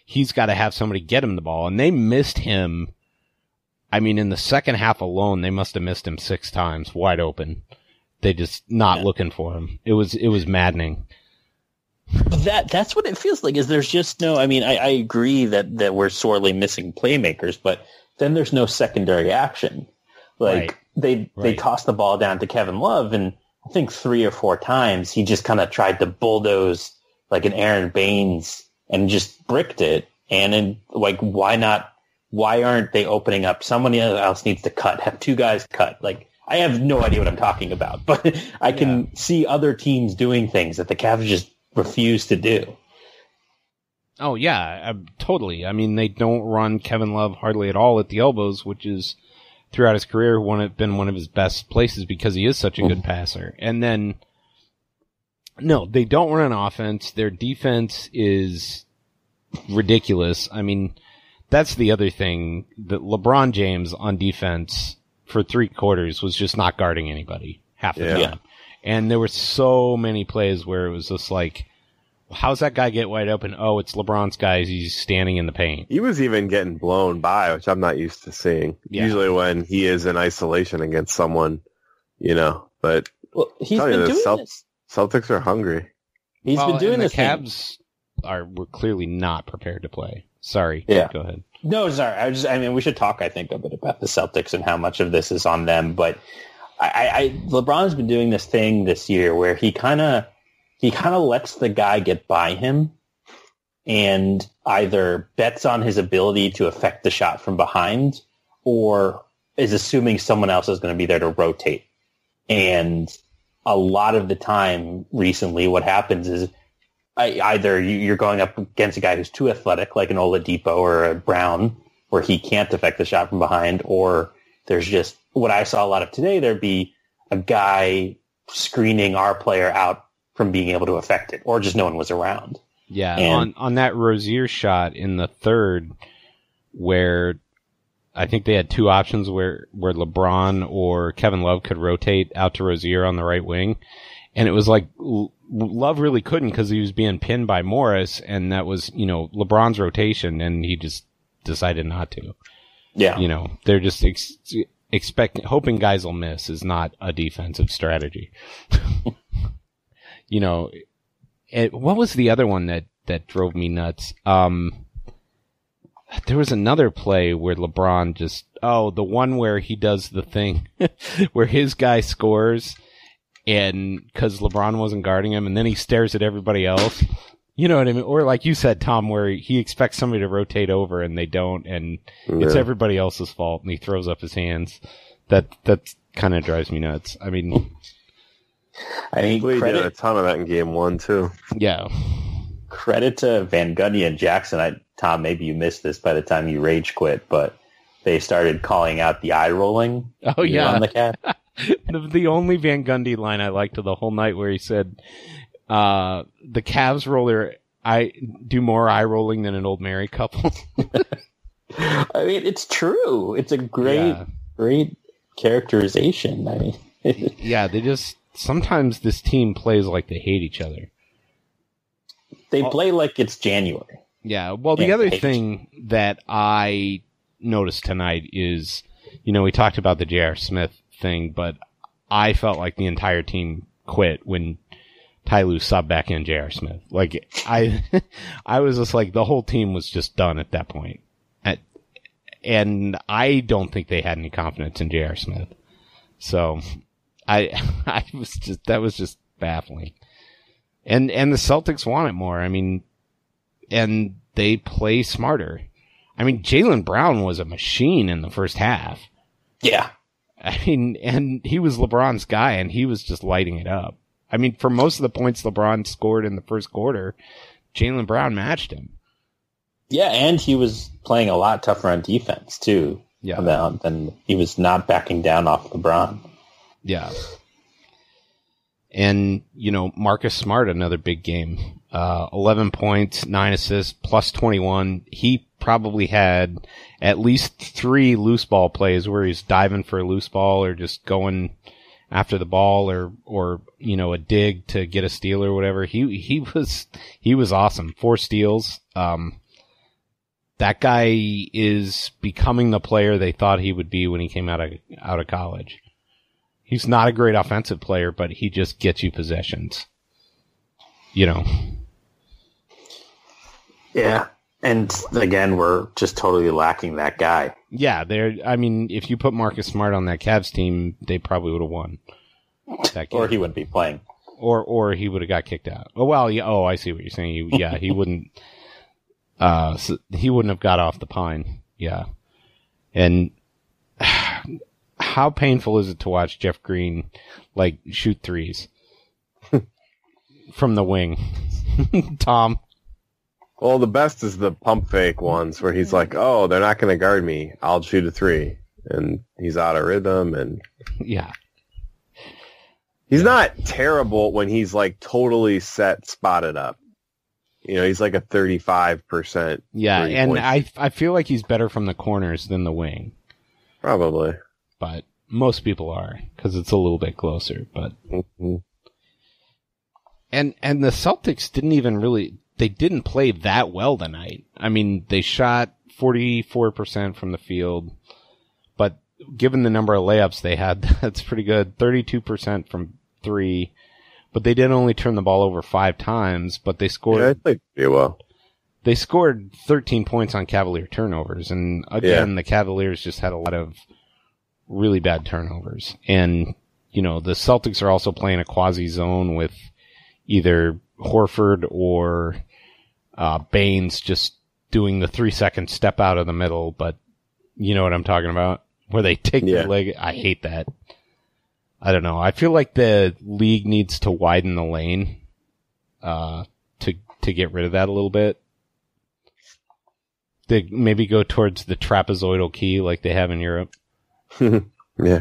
[0.04, 1.66] he's got to have somebody get him the ball.
[1.66, 2.88] And they missed him.
[3.90, 7.20] I mean, in the second half alone, they must have missed him six times wide
[7.20, 7.62] open.
[8.20, 9.04] They just not Yeah.
[9.04, 9.78] looking for him.
[9.84, 11.06] It was, it was maddening.
[12.44, 13.56] That that's what it feels like.
[13.56, 14.38] Is there's just no.
[14.38, 17.84] I mean, I, I agree that that we're sorely missing playmakers, but
[18.18, 19.86] then there's no secondary action.
[20.38, 20.74] Like Right.
[20.96, 21.58] they they Right.
[21.58, 23.34] tossed the ball down to Kevin Love, and
[23.66, 26.92] I think three or four times he just kind of tried to bulldoze
[27.30, 30.08] like an Aron Baynes and just bricked it.
[30.30, 31.92] And then like, why not?
[32.30, 33.62] Why aren't they opening up?
[33.62, 35.00] Someone else needs to cut.
[35.00, 36.02] Have two guys cut.
[36.02, 40.14] Like I have no idea what I'm talking about, but I can see other teams
[40.14, 42.76] doing things that the Cavs just refuse to do.
[44.20, 45.64] Oh yeah, uh, totally.
[45.64, 49.14] I mean, they don't run Kevin Love hardly at all at the elbows, which is
[49.72, 52.78] throughout his career one of, been one of his best places because he is such
[52.78, 53.54] a good passer.
[53.58, 54.14] And then
[55.60, 57.10] No, they don't run an offense.
[57.12, 58.86] Their defense is
[59.68, 60.48] ridiculous.
[60.52, 60.94] I mean,
[61.50, 66.78] that's the other thing that LeBron James on defense for three quarters was just not
[66.78, 68.26] guarding anybody half the Yeah.
[68.30, 68.40] time.
[68.84, 71.66] And there were so many plays where it was just like,
[72.30, 73.54] how's that guy get wide open?
[73.58, 74.68] Oh, it's LeBron's guys.
[74.68, 75.86] He's standing in the paint.
[75.90, 78.76] He was even getting blown by, which I'm not used to seeing.
[78.88, 79.04] Yeah.
[79.04, 81.60] Usually when he is in isolation against someone,
[82.18, 82.68] you know.
[82.80, 84.64] But Well, he's tell you been the doing Celt- this.
[84.90, 85.88] Celtics are hungry.
[86.44, 87.12] He's Well, been doing and this.
[87.12, 87.44] The thing.
[87.44, 87.78] Cavs
[88.24, 90.24] are were clearly not prepared to play.
[90.48, 90.86] Sorry.
[90.88, 91.08] Yeah.
[91.12, 91.42] Go ahead.
[91.62, 92.16] No, sorry.
[92.16, 94.64] I just, I mean, we should talk, I think, a bit about the Celtics and
[94.64, 95.92] how much of this is on them.
[95.92, 96.18] But
[96.80, 100.24] I, I, I LeBron's been doing this thing this year where he kind of,
[100.78, 102.92] he kind of lets the guy get by him
[103.86, 108.22] and either bets on his ability to affect the shot from behind
[108.64, 109.22] or
[109.58, 111.84] is assuming someone else is going to be there to rotate.
[112.48, 113.14] And
[113.66, 116.48] a lot of the time recently, what happens is
[117.18, 120.76] I, either you- you're going up against a guy who's too athletic, like an Oladipo
[120.78, 121.76] or a Brown,
[122.10, 124.30] where he can't affect the shot from behind, or
[124.66, 126.38] there's just what I saw a lot of today.
[126.38, 126.94] There'd be
[127.30, 128.16] a guy
[128.48, 132.10] screening our player out from being able to affect it, or just no one was
[132.10, 132.58] around.
[132.88, 135.90] Yeah, And- on on that Rozier shot in the third,
[136.72, 137.34] where
[138.14, 142.54] I think they had two options where where LeBron or Kevin Love could rotate out
[142.54, 143.76] to Rozier on the right wing,
[144.34, 144.86] and it was like
[145.50, 149.28] Love really couldn't because he was being pinned by Morris, and that was you know
[149.28, 151.04] LeBron's rotation, and he just
[151.44, 152.34] decided not to.
[152.94, 154.36] Yeah, You know, they're just ex-
[154.90, 158.32] expecting, hoping guys will miss is not a defensive strategy.
[160.28, 160.70] you know,
[161.48, 164.14] it, what was the other one that, that drove me nuts?
[164.26, 164.86] Um,
[166.26, 170.68] there was another play where LeBron just, oh, the one where he does the thing
[171.32, 172.74] where his guy scores
[173.48, 177.02] and cause LeBron wasn't guarding him and then he stares at everybody else.
[177.56, 178.04] You know what I mean?
[178.04, 181.66] Or like you said, Tom, where he expects somebody to rotate over and they don't
[181.66, 184.80] and it's everybody else's fault and he throws up his hands.
[185.28, 187.16] That, that kind of drives me nuts.
[187.20, 187.70] I mean,
[189.12, 191.32] I mean, We did a credit ton of that in game one too.
[191.56, 191.88] yeah.
[192.68, 194.60] credit to Van Gundy and Jackson.
[194.60, 197.56] I, Tom, maybe you missed this by the time you rage quit, but
[198.04, 200.72] they started calling out the eye rolling Oh yeah.
[200.72, 201.18] on the cat.
[201.88, 205.00] the, the only Van Gundy line I liked of the whole night where he said,
[205.68, 208.12] uh, the Cavs roller, I
[208.46, 210.52] do more eye rolling than an old married couple.
[211.78, 213.34] I mean, it's true.
[213.34, 214.24] It's a great, Yeah.
[214.56, 214.96] great
[215.36, 216.48] characterization.
[216.48, 216.74] I mean,
[217.38, 220.90] yeah, they just, sometimes this team plays like they hate each other.
[222.50, 223.98] they play like it's January.
[224.22, 224.52] Yeah.
[224.52, 227.02] Well, the other thing that I
[227.40, 228.82] noticed tonight is,
[229.22, 230.34] you know, we talked about the J.R.
[230.36, 231.56] Smith thing, but
[232.10, 234.58] I felt like the entire team quit when
[235.26, 236.50] Ty Lue subbed back in J.R.
[236.50, 236.80] Smith.
[236.90, 237.84] Like I,
[238.46, 241.00] I was just like the whole team was just done at that point.
[241.44, 241.58] At,
[242.42, 245.16] and I don't think they had any confidence in J.R.
[245.16, 245.48] Smith.
[246.18, 246.60] So
[247.26, 247.50] I,
[247.86, 249.92] I was just, that was just baffling.
[250.86, 252.40] And, and the Celtics want it more.
[252.40, 252.82] I mean,
[253.70, 255.60] and they play smarter.
[256.16, 259.00] I mean, Jaylen Brown was a machine in the first half.
[259.60, 259.90] Yeah.
[260.42, 263.96] I mean, and he was LeBron's guy and he was just lighting it up.
[264.30, 267.14] I mean, for most of the points LeBron scored in the first quarter,
[267.74, 268.90] Jaylen Brown matched him.
[269.90, 273.02] Yeah, and he was playing a lot tougher on defense too.
[273.22, 273.40] Yeah.
[273.40, 276.18] Than, than he was not backing down off LeBron.
[276.84, 277.10] Yeah.
[278.92, 281.77] And, you know, Marcus Smart, another big game.
[281.90, 285.06] Uh, 11 points, 9 assists, plus 21.
[285.10, 286.66] He probably had
[287.00, 291.04] at least three loose ball plays where he's diving for a loose ball or just
[291.06, 291.54] going
[292.10, 295.84] after the ball or, or, you know, a dig to get a steal or whatever.
[295.84, 296.86] He, he was,
[297.20, 297.94] he was awesome.
[297.98, 298.80] Four steals.
[298.94, 299.40] Um,
[300.58, 304.60] that guy is becoming the player they thought he would be when he came out
[304.60, 305.80] of, out of college.
[306.62, 309.86] He's not a great offensive player, but he just gets you possessions.
[311.14, 311.44] You know.
[313.94, 314.28] Yeah.
[314.62, 317.54] And again, we're just totally lacking that guy.
[317.70, 321.52] Yeah, they're I mean, if you put Marcus Smart on that Cavs team, they probably
[321.52, 321.98] would have won.
[322.94, 323.20] That game.
[323.20, 324.00] Or he wouldn't be playing.
[324.38, 325.92] or or he would have got kicked out.
[325.94, 326.44] Oh well, yeah.
[326.44, 327.50] Oh, I see what you're saying.
[327.50, 328.30] He, yeah, he wouldn't.
[329.40, 331.60] Uh, so he wouldn't have got off the pine.
[331.76, 332.06] Yeah,
[332.92, 333.30] and
[334.98, 337.08] how painful is it to watch Jeff Green
[337.54, 338.66] like shoot threes
[340.52, 341.20] from the wing?
[342.18, 342.58] Tom,
[343.60, 346.94] Well, the best is the pump fake ones where he's like, "Oh, they're not going
[346.94, 347.52] to guard me.
[347.62, 348.58] I'll shoot a three.
[348.90, 350.34] and he's out of rhythm.
[350.34, 350.62] And
[351.00, 351.32] yeah.
[353.10, 356.78] He's not terrible when he's like totally set, spotted up.
[357.62, 359.62] You know, he's like a 35%.
[359.74, 360.38] Yeah, and.
[360.38, 363.12] I I feel like he's better from the corners than the wing,
[363.82, 364.34] Probably.
[364.78, 367.66] but most people are because it's a little bit closer.
[367.74, 368.62] But Mhm.
[370.32, 374.44] and and the Celtics didn't even really they didn't play that well tonight.
[374.56, 377.90] I mean, they shot 44% from the field,
[378.76, 378.98] but
[379.36, 381.78] given the number of layups they had, that's pretty good.
[381.78, 383.72] 32% from 3,
[384.32, 387.60] but they did only turn the ball over 5 times, but they scored Yeah, played
[387.74, 388.18] pretty well.
[388.84, 393.54] they scored 13 points on Cavalier turnovers, and again, the Cavaliers just had a lot
[393.54, 393.74] of
[394.68, 395.96] really bad turnovers.
[396.06, 396.54] And
[396.90, 399.52] you know, the Celtics are also playing a quasi zone with
[400.28, 402.36] either Horford or
[403.16, 404.34] uh, Baynes just
[404.70, 406.70] doing the three second step out of the middle.
[406.70, 406.96] But
[407.56, 409.54] you know what I'm talking about, where they take Yeah.
[409.62, 409.94] their leg.
[409.98, 410.68] I hate that.
[411.82, 412.18] I don't know.
[412.18, 415.16] I feel like the league needs to widen the lane
[416.02, 416.44] uh,
[416.80, 418.40] to to get rid of that a little bit.
[420.48, 423.74] They maybe go towards the trapezoidal key like they have in Europe.
[425.00, 425.20] Yeah.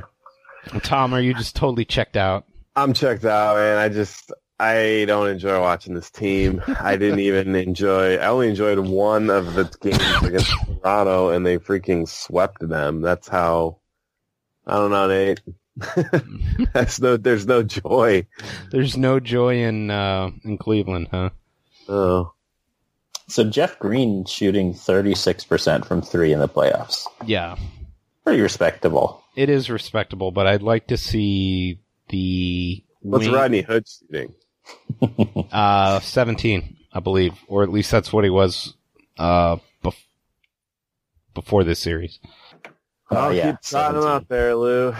[0.81, 2.45] Tom, are you just totally checked out?
[2.75, 3.77] I'm checked out, man.
[3.77, 6.63] I just I don't enjoy watching this team.
[6.79, 8.15] I didn't even enjoy.
[8.17, 13.01] I only enjoyed one of the games against Toronto, and they freaking swept them.
[13.01, 13.77] That's how.
[14.65, 15.41] I don't know, Nate.
[16.73, 17.17] That's no.
[17.17, 18.25] There's no joy.
[18.71, 21.29] There's no joy in uh, in Cleveland, huh?
[21.87, 22.33] Oh,
[23.27, 27.05] So Jeff Green shooting 36% from three in the playoffs.
[27.25, 27.55] Yeah,
[28.25, 29.23] Pretty respectable.
[29.37, 34.33] it is respectable, but I'd like to see the what's wing- Rodney Hood shooting?
[35.51, 38.73] Uh, 17, I believe, or at least that's what he was
[39.17, 40.05] uh bef-
[41.33, 42.19] before this series.
[43.09, 44.95] Oh, yeah, keep trotting him out there, Lue.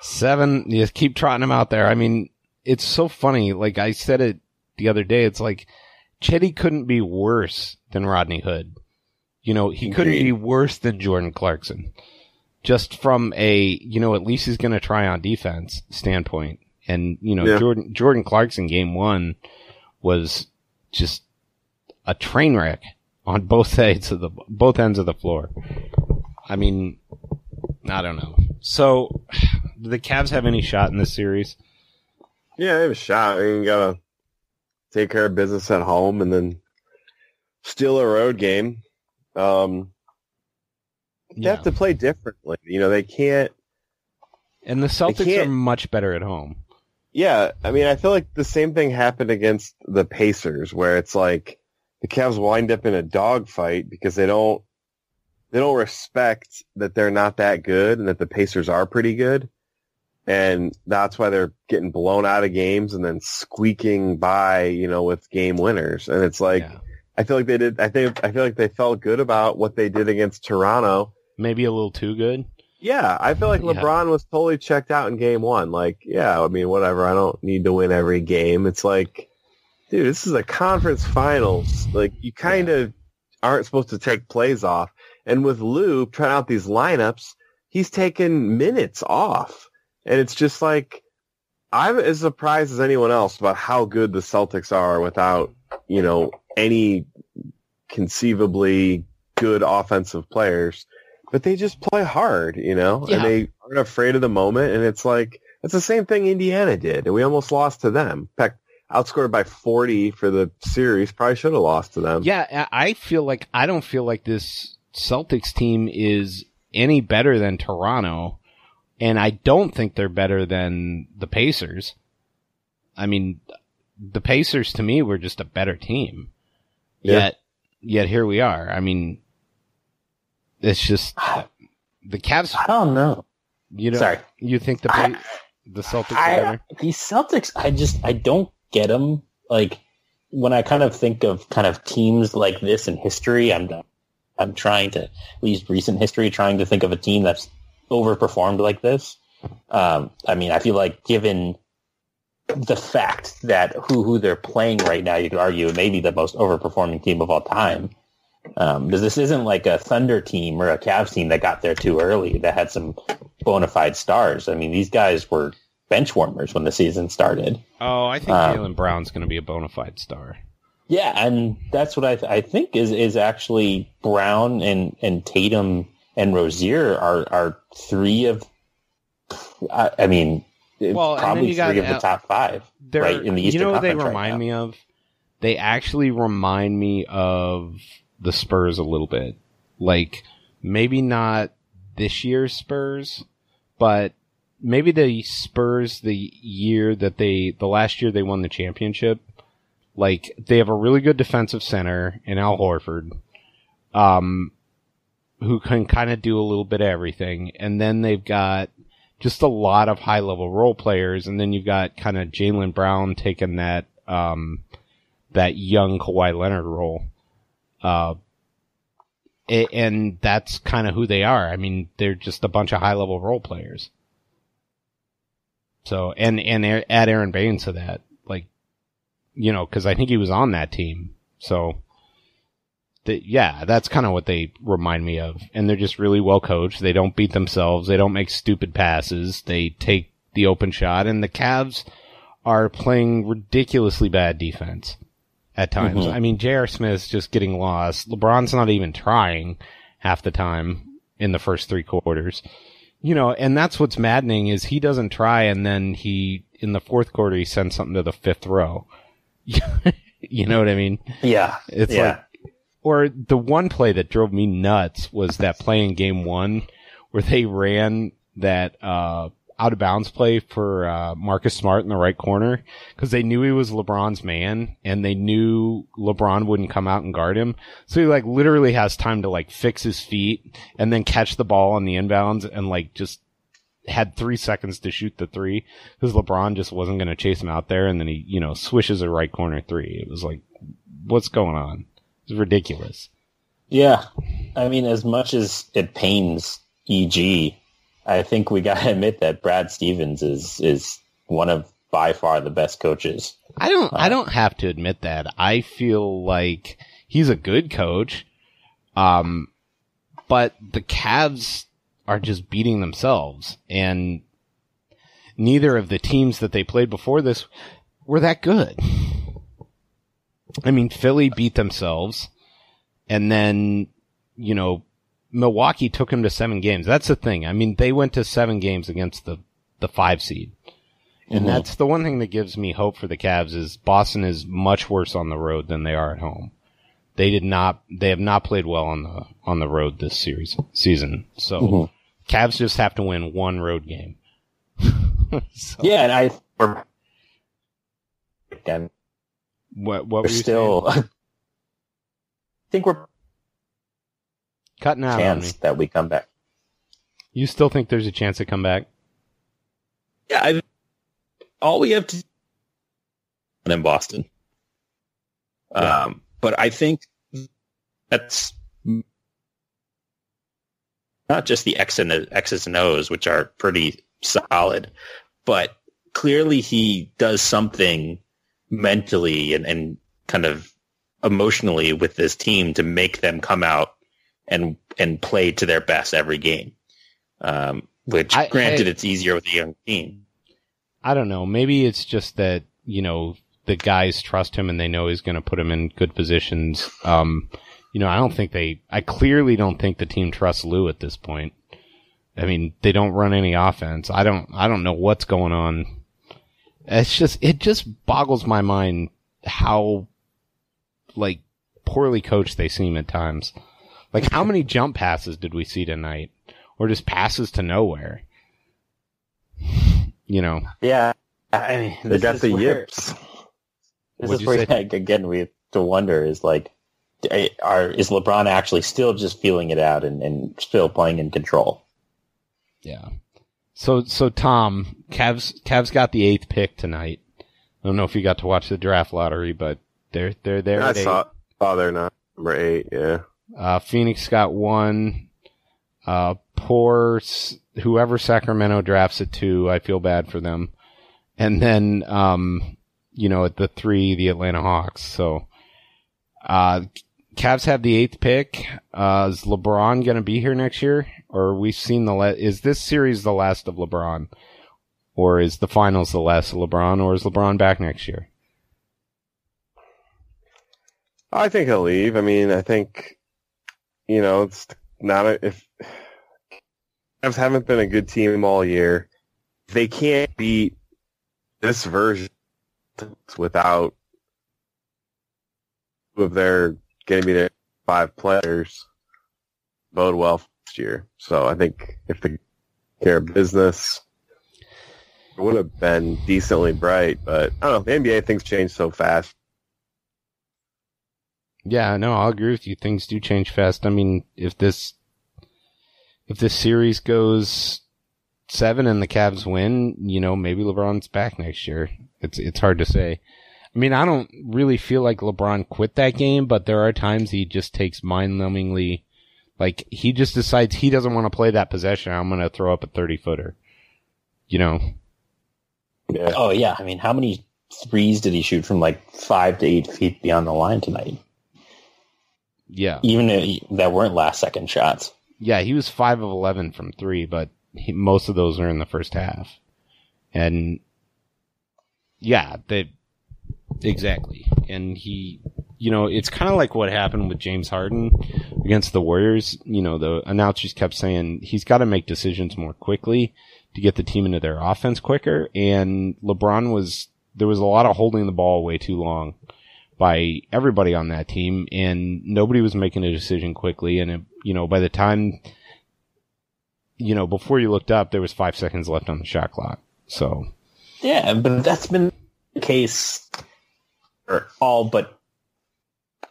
[0.00, 1.86] Seven, you just keep trotting him out there.
[1.86, 2.30] I mean,
[2.64, 3.52] it's so funny.
[3.52, 4.38] Like I said it
[4.76, 5.66] the other day, it's like
[6.20, 8.76] Cedi couldn't be worse than Rodney Hood.
[9.42, 11.92] You know, he couldn't be worse than Jordan Clarkson.
[12.62, 16.60] Just from a, you know, at least he's going to try on defense standpoint.
[16.88, 17.58] And, you know, Yeah.
[17.58, 19.36] Jordan, Jordan Clarkson game one
[20.00, 20.46] was
[20.90, 21.22] just
[22.06, 22.82] a train wreck
[23.26, 25.50] on both sides of the, both ends of the floor.
[26.48, 26.98] I mean,
[27.88, 28.34] I don't know.
[28.60, 29.22] So,
[29.80, 31.56] do the Cavs have any shot in this series?
[32.58, 33.38] Yeah, they have a shot.
[33.38, 33.98] You gotta
[34.92, 36.60] take care of business at home and then
[37.62, 38.82] steal a road game.
[39.36, 39.92] Um,
[41.36, 42.56] they have to play differently.
[42.64, 43.52] You know, they can't.
[44.64, 46.56] And the Celtics are much better at home.
[47.12, 51.14] Yeah, I mean, I feel like the same thing happened against the Pacers, where it's
[51.14, 51.58] like
[52.02, 54.62] the Cavs wind up in a dogfight because they don't
[55.50, 59.48] they don't respect that they're not that good and that the Pacers are pretty good,
[60.26, 65.02] and that's why they're getting blown out of games and then squeaking by, you know,
[65.02, 66.08] with game winners.
[66.08, 66.78] And it's like Yeah.
[67.16, 67.80] I feel like they did.
[67.80, 71.14] I think I feel like they felt good about what they did against Toronto.
[71.36, 72.44] Maybe a little too good.
[72.80, 73.72] Yeah, I feel like Yeah.
[73.72, 75.70] LeBron was totally checked out in game one.
[75.70, 77.06] Like, yeah, I mean, whatever.
[77.06, 78.66] I don't need to win every game.
[78.66, 79.28] It's like,
[79.90, 81.88] dude, this is a conference finals.
[81.92, 82.92] Like, you kind of
[83.42, 84.90] aren't supposed to take plays off.
[85.26, 87.34] And with Lue trying out these lineups,
[87.68, 89.68] he's taking minutes off.
[90.06, 91.02] And it's just like,
[91.72, 95.52] I'm as surprised as anyone else about how good the Celtics are without,
[95.86, 97.04] you know, any
[97.88, 100.86] conceivably good offensive players
[101.32, 103.16] but they just play hard, you know, Yeah.
[103.16, 104.72] and they aren't afraid of the moment.
[104.72, 107.06] And it's like, it's the same thing Indiana did.
[107.06, 108.20] And we almost lost to them.
[108.20, 108.58] In fact,
[108.90, 112.22] outscored by 40 for the series, probably should have lost to them.
[112.22, 117.58] Yeah, I feel like I don't feel like this Celtics team is any better than
[117.58, 118.38] Toronto,
[119.00, 121.94] and I don't think they're better than the Pacers.
[122.96, 123.40] I mean,
[123.98, 126.30] the Pacers to me were just a better team.
[127.02, 127.12] Yeah.
[127.18, 127.38] Yet,
[127.80, 128.70] yet here we are.
[128.70, 129.20] I mean,
[130.60, 131.16] it's just
[132.06, 132.54] the Cavs.
[132.56, 133.24] I don't know.
[133.70, 134.18] You know, Sorry.
[134.38, 135.16] you think the I-
[135.70, 136.60] the Celtics are I, better?
[136.80, 139.22] these Celtics, I just, I don't get them.
[139.50, 139.78] Like,
[140.30, 143.68] when I kind of think of kind of teams like this in history, I'm,
[144.38, 145.10] I'm trying to, at
[145.42, 147.48] least recent history, trying to think of a team that's
[147.90, 149.16] overperformed like this.
[149.70, 151.54] Um, I mean, I feel like given
[152.46, 156.00] the fact that who, who they're playing right now, you could argue it may be
[156.00, 157.90] the most overperforming team of all time.
[158.56, 161.74] Um, because this isn't like a Thunder team or a Cavs team that got there
[161.74, 162.96] too early that had some
[163.42, 164.48] bona fide stars.
[164.48, 165.52] I mean, these guys were
[165.88, 167.60] bench warmers when the season started.
[167.80, 170.38] Oh, I think Um, Jaylen Brown's going to be a bona fide star.
[170.88, 175.86] Yeah, and that's what I, th- I think is is actually Brown and, and Tatum
[176.16, 178.42] and Rozier are are three of.
[179.70, 180.44] I, I mean,
[180.80, 182.62] Well, probably got three of the top five,
[182.94, 184.76] right in the Eastern you know what they Conference right remind me of?
[185.40, 187.76] They actually remind me of
[188.20, 189.36] the Spurs a little bit.
[189.78, 190.24] Like
[190.62, 191.52] maybe not
[191.96, 193.24] this year's Spurs,
[193.78, 194.12] but
[194.60, 199.20] maybe the Spurs the year that they the last year they won the championship.
[199.96, 203.16] Like they have a really good defensive center in Al Horford,
[203.92, 204.52] um,
[205.40, 208.70] who can kind of do a little bit of everything, and then they've got
[209.20, 212.72] just a lot of high level role players, and then you've got kind of Jaylen
[212.72, 214.60] Brown taking that um,
[215.32, 217.02] that young Kawhi Leonard role.
[217.82, 218.14] Uh,
[219.48, 221.48] and that's kind of who they are.
[221.48, 223.90] I mean, they're just a bunch of high level role players.
[225.84, 228.46] So, and, and add Aron Baynes to that, like,
[229.34, 231.14] you know, cause I think he was on that team.
[231.38, 231.82] So,
[233.06, 235.40] the, yeah, that's kind of what they remind me of.
[235.54, 236.80] And they're just really well coached.
[236.80, 237.88] They don't beat themselves.
[237.88, 239.42] They don't make stupid passes.
[239.42, 241.84] They take the open shot and the Cavs
[242.44, 244.96] are playing ridiculously bad defense
[245.58, 246.06] at times.
[246.06, 246.12] Mhm.
[246.14, 246.66] I mean, J.R.
[246.66, 248.08] Smith's just getting lost.
[248.08, 249.58] LeBron's not even trying
[249.98, 252.42] half the time in the first three quarters.
[253.02, 256.80] You know, and that's what's maddening is he doesn't try and then he, in the
[256.80, 258.86] fourth quarter, he sends something to the fifth row.
[259.44, 260.98] you know what I mean?
[261.22, 262.02] Yeah, It's yeah.
[262.42, 262.52] like,
[262.82, 266.62] or the one play that drove me nuts was that play in game one
[267.10, 271.96] where they ran that, uh, out of bounds play for, uh, Marcus Smart in the
[271.96, 272.62] right corner
[272.94, 277.14] because they knew he was LeBron's man and they knew LeBron wouldn't come out and
[277.14, 277.56] guard him.
[277.86, 281.44] So he like literally has time to like fix his feet and then catch the
[281.44, 283.20] ball on the inbounds and like just
[283.88, 285.64] had three seconds to shoot the three
[285.98, 287.86] because LeBron just wasn't going to chase him out there.
[287.86, 290.00] And then he, you know, swishes a right corner three.
[290.02, 290.40] It was like,
[291.06, 291.86] what's going on?
[292.24, 293.08] It's ridiculous.
[293.68, 294.04] Yeah.
[294.56, 297.54] I mean, as much as it pains EG,
[298.08, 302.40] I think we got to admit that Brad Stevens is, is one of by far
[302.40, 303.36] the best coaches.
[303.56, 305.26] I don't, I don't have to admit that.
[305.38, 308.26] I feel like he's a good coach.
[308.96, 309.48] Um,
[310.28, 311.66] but the Cavs
[312.06, 314.22] are just beating themselves and
[315.36, 317.46] neither of the teams that they played before this
[318.06, 318.78] were that good.
[320.64, 322.28] I mean, Philly beat themselves
[323.08, 323.88] and then,
[324.36, 324.82] you know,
[325.30, 326.86] Milwaukee took him to seven games.
[326.86, 327.44] That's the thing.
[327.46, 329.38] I mean, they went to seven games against the,
[329.80, 330.52] the five seed.
[331.30, 331.46] And Mhm.
[331.46, 334.88] that's the one thing that gives me hope for the Cavs is Boston is much
[334.88, 336.52] worse on the road than they are at home.
[337.16, 340.56] They did not, they have not played well on the, on the road this series,
[340.72, 341.26] season.
[341.36, 341.90] So Mhm.
[342.28, 344.16] Cavs just have to win one road game.
[345.52, 346.82] so, Yeah, and I we're,
[348.52, 348.88] again,
[349.74, 350.88] What, what we're were you still.
[350.88, 351.04] I
[352.70, 353.04] think we're?
[354.80, 355.42] Cutting out on me?
[355.42, 356.28] chance that we come back.
[357.32, 358.88] You still think there's a chance to come back?
[360.30, 360.62] Yeah, I,
[361.60, 362.22] all we have to
[363.64, 364.24] and in Boston.
[365.74, 367.02] Um, but I think
[368.08, 368.54] that's
[371.28, 374.90] not just the X and the X's and O's, which are pretty solid,
[375.44, 375.76] but
[376.14, 378.18] clearly he does something
[378.70, 380.72] mentally and, and kind of
[381.22, 383.94] emotionally with this team to make them come out
[384.48, 386.72] and and play to their best every game.
[387.40, 388.90] Um, which, I- granted, hey.
[388.90, 390.24] it's easier with a young team.
[391.04, 391.46] I don't know.
[391.46, 393.36] Maybe it's just that, you know,
[393.66, 396.90] the guys trust him and they know he's going to put him in good positions.
[397.04, 397.48] Um,
[397.92, 401.00] you know, I don't think they, I clearly don't think the team trusts Lue at
[401.00, 401.52] this point.
[402.36, 404.10] I mean, they don't run any offense.
[404.10, 405.86] I don't, I don't know what's going on.
[406.86, 409.10] It's just, it just boggles my mind
[409.44, 410.08] how,
[411.14, 411.40] like,
[411.84, 413.52] poorly coached they seem at times.
[414.12, 416.30] Like, how many jump passes did we see tonight?
[416.78, 418.22] Or just passes to nowhere?
[420.26, 421.12] You know, Yeah,
[421.52, 423.12] I mean, They got the where- yips.
[424.20, 424.66] This What'd is you where say?
[424.68, 426.70] like, again we have to wonder is like,
[427.62, 431.84] are is LeBron actually still just feeling it out and, and still playing in control?
[432.82, 433.08] Yeah.
[433.74, 437.20] So so Tom, Cavs Cavs got the eighth pick tonight.
[437.40, 437.44] I
[437.88, 439.78] don't know if you got to watch the draft lottery, but
[440.12, 440.82] they're they're there.
[440.82, 441.04] I at eight.
[441.04, 441.24] saw.
[441.60, 442.88] Oh, they're not number eight.
[442.90, 443.20] Yeah.
[443.56, 445.28] Uh, Phoenix got one.
[446.06, 447.20] Uh, poor
[447.82, 449.70] whoever Sacramento drafts at two.
[449.70, 450.70] I feel bad for them.
[451.36, 452.76] And then, um,
[453.12, 455.02] you know, at the three, the Atlanta Hawks.
[455.02, 455.46] So,
[456.44, 456.82] uh,
[457.36, 458.66] Cavs have the eighth pick.
[458.92, 461.06] Uh, is LeBron going to be here next year?
[461.28, 464.28] Or we've seen the, la- is this series the last of LeBron?
[465.14, 467.00] Or is the finals the last of LeBron?
[467.02, 468.28] Or is LeBron back next year?
[471.30, 472.16] I think he'll leave.
[472.16, 473.17] I mean, I think,
[474.08, 474.66] you know, it's
[475.00, 475.66] not a, if
[477.22, 479.08] Cavs haven't been a good team all year,
[479.68, 480.76] they can't beat
[481.60, 482.28] this version
[483.36, 483.94] without
[486.16, 487.50] if they're going to be there
[487.86, 488.84] five players
[489.92, 491.06] bode well next year.
[491.18, 492.38] So I think if the
[493.02, 494.00] care of business
[495.38, 498.00] it would have been decently bright, but I don't know.
[498.00, 499.34] The NBA things change so fast.
[501.64, 502.76] Yeah, no, I'll agree with you.
[502.76, 503.84] Things do change fast.
[503.84, 504.94] I mean, if this
[506.26, 507.80] if this series goes
[508.48, 511.90] seven and the Cavs win, you know, maybe LeBron's back next year.
[512.20, 513.20] It's it's hard to say.
[513.74, 517.30] I mean, I don't really feel like LeBron quit that game, but there are times
[517.30, 519.02] he just takes mind-numbingly,
[519.58, 522.12] like he just decides he doesn't want to play that possession.
[522.12, 523.56] I'm going to throw up a 30 footer.
[524.48, 524.80] You know?
[526.10, 526.32] Yeah.
[526.34, 527.44] Oh yeah, I mean, how many
[527.84, 531.18] threes did he shoot from like five to eight feet beyond the line tonight?
[532.68, 533.00] Yeah.
[533.02, 535.12] Even if that weren't last second shots.
[535.38, 538.78] Yeah, he was five of 11 from three, but he, most of those are in
[538.78, 539.58] the first half.
[540.34, 540.80] And
[542.18, 542.90] yeah, they,
[543.82, 544.46] exactly.
[544.68, 545.40] And he,
[545.78, 548.10] you know, it's kind of like what happened with James Harden
[548.64, 549.56] against the Warriors.
[549.64, 553.34] You know, the announcers kept saying he's got to make decisions more quickly
[553.74, 555.48] to get the team into their offense quicker.
[555.54, 559.34] And LeBron was, there was a lot of holding the ball way too long
[559.98, 563.98] by everybody on that team and nobody was making a decision quickly.
[563.98, 565.40] And, it, you know, by the time,
[566.96, 569.80] you know, before you looked up, there was five seconds left on the shot clock.
[570.06, 570.46] So,
[571.00, 572.12] Yeah, but that's been
[572.54, 573.28] the case
[574.26, 575.18] for all but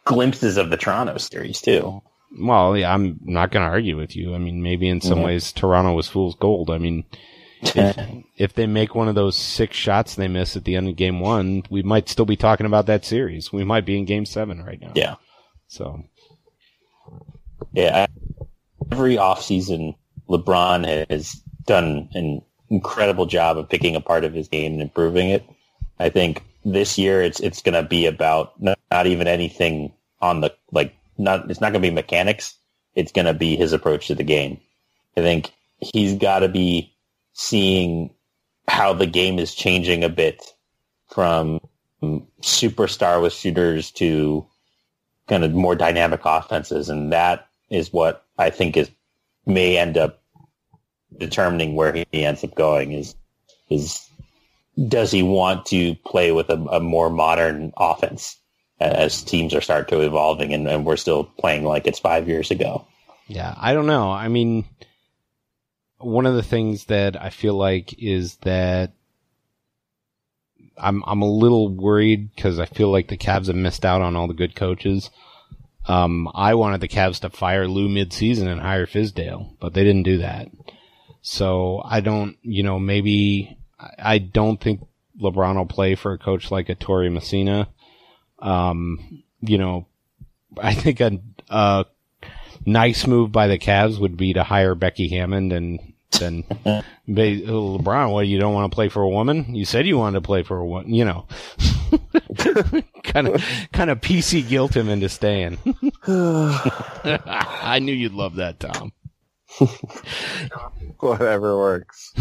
[0.04, 2.02] glimpses of the Toronto series too.
[2.40, 4.34] well, yeah, I'm not going to argue with you.
[4.34, 5.24] I mean, maybe in some Mhm.
[5.24, 6.70] ways Toronto was fool's gold.
[6.70, 7.04] I mean,
[7.62, 10.96] if, if they make one of those six shots they miss at the end of
[10.96, 13.52] game one, we might still be talking about that series.
[13.52, 14.92] We might be in game seven right now.
[14.94, 15.14] Yeah.
[15.66, 16.04] So,
[17.72, 18.44] Yeah, I-
[18.92, 19.94] every offseason,
[20.28, 21.32] LeBron has
[21.66, 25.44] done an incredible job of picking a part of his game and improving it.
[25.98, 30.40] I think this year it's it's going to be about not, not even anything on
[30.40, 32.54] the like not it's not going to be mechanics.
[32.94, 34.60] It's going to be his approach to the game.
[35.16, 36.92] I think he's got to be
[37.38, 38.10] seeing
[38.66, 40.42] how the game is changing a bit
[41.06, 41.60] from
[42.42, 44.44] superstar with shooters to
[45.28, 48.90] kind of more dynamic offenses, and that is what I think is
[49.46, 50.20] may end up
[51.16, 52.90] determining where he ends up going.
[52.90, 53.14] Is
[53.70, 54.04] is
[54.88, 58.36] does he want to play with a, a more modern offense
[58.80, 62.50] as teams are start to evolving and, and we're still playing like it's five years
[62.50, 62.84] ago?
[63.28, 64.10] Yeah, I don't know.
[64.10, 64.64] I mean,
[65.98, 68.92] one of the things that I feel like is that
[70.76, 74.16] I'm I'm a little worried because I feel like the Cavs have missed out on
[74.16, 75.10] all the good coaches.
[75.86, 80.02] Um, I wanted the Cavs to fire Lue mid-season and hire Fizdale, but they didn't
[80.02, 80.48] do that.
[81.22, 83.56] So I don't, you know, maybe
[83.98, 84.86] I- don't think
[85.20, 87.68] LeBron will play for a coach like Ettore Messina.
[88.38, 89.86] Um, you know,
[90.58, 91.18] I think a,
[91.48, 91.86] a
[92.66, 96.42] nice move by the Cavs would be to hire Becky Hammon and then
[97.08, 98.12] LeBron.
[98.12, 99.54] What you don't want to play for a woman?
[99.54, 100.92] You said you wanted to play for a woman.
[100.92, 101.26] You know,
[103.04, 105.58] kind of kind of PC guilt him into staying.
[106.06, 108.92] I knew you'd love that, Tom.
[111.00, 112.12] Whatever works.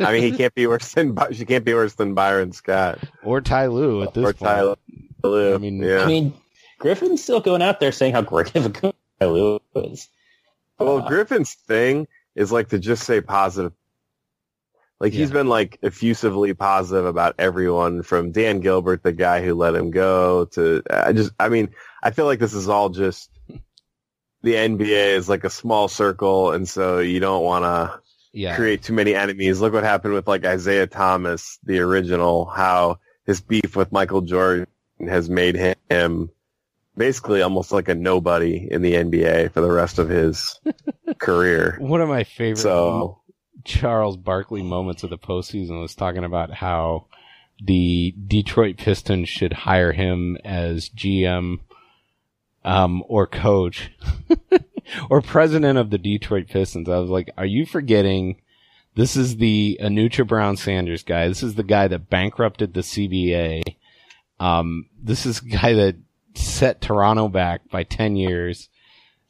[0.00, 3.40] I mean, he can't be worse than she can't be worse than Byron Scott Or
[3.40, 4.38] Ty Lue at this or point.
[4.38, 4.76] Tyler.
[5.22, 5.54] Lue.
[5.54, 6.02] I mean- yeah.
[6.02, 6.34] I mean,
[6.78, 10.08] Griffin's still going out there saying how great of a coach Lue is.
[10.78, 13.72] Well, Uh, Griffin's thing is like to just say positive.
[15.00, 19.74] Like he's been like effusively positive about everyone from Dan Gilbert, the guy who let
[19.74, 21.70] him go, to I just I mean
[22.02, 23.30] I feel like this is all just
[24.42, 28.00] the NBA is like a small circle, and so you don't want to
[28.32, 29.60] Yeah, create too many enemies.
[29.60, 34.66] Look what happened with like Isiah Thomas, the original, how his beef with Michael Jordan
[35.00, 35.56] has made
[35.90, 36.30] him
[36.96, 40.60] basically almost like a nobody in the NBA for the rest of his
[41.18, 41.76] career.
[41.80, 43.20] one of my favorite So
[43.64, 47.06] Charles Barkley moments of the postseason was talking about how
[47.62, 51.60] the Detroit Pistons should hire him as GM
[52.64, 53.90] um, or coach
[55.10, 56.88] or president of the Detroit Pistons.
[56.88, 58.40] I was like, are you forgetting?
[58.96, 61.28] This is the Anucha Browne Sanders guy.
[61.28, 63.62] This is the guy that bankrupted the CBA.
[64.38, 65.96] Um, this is the guy that
[66.34, 68.68] set Toronto back by 10 years.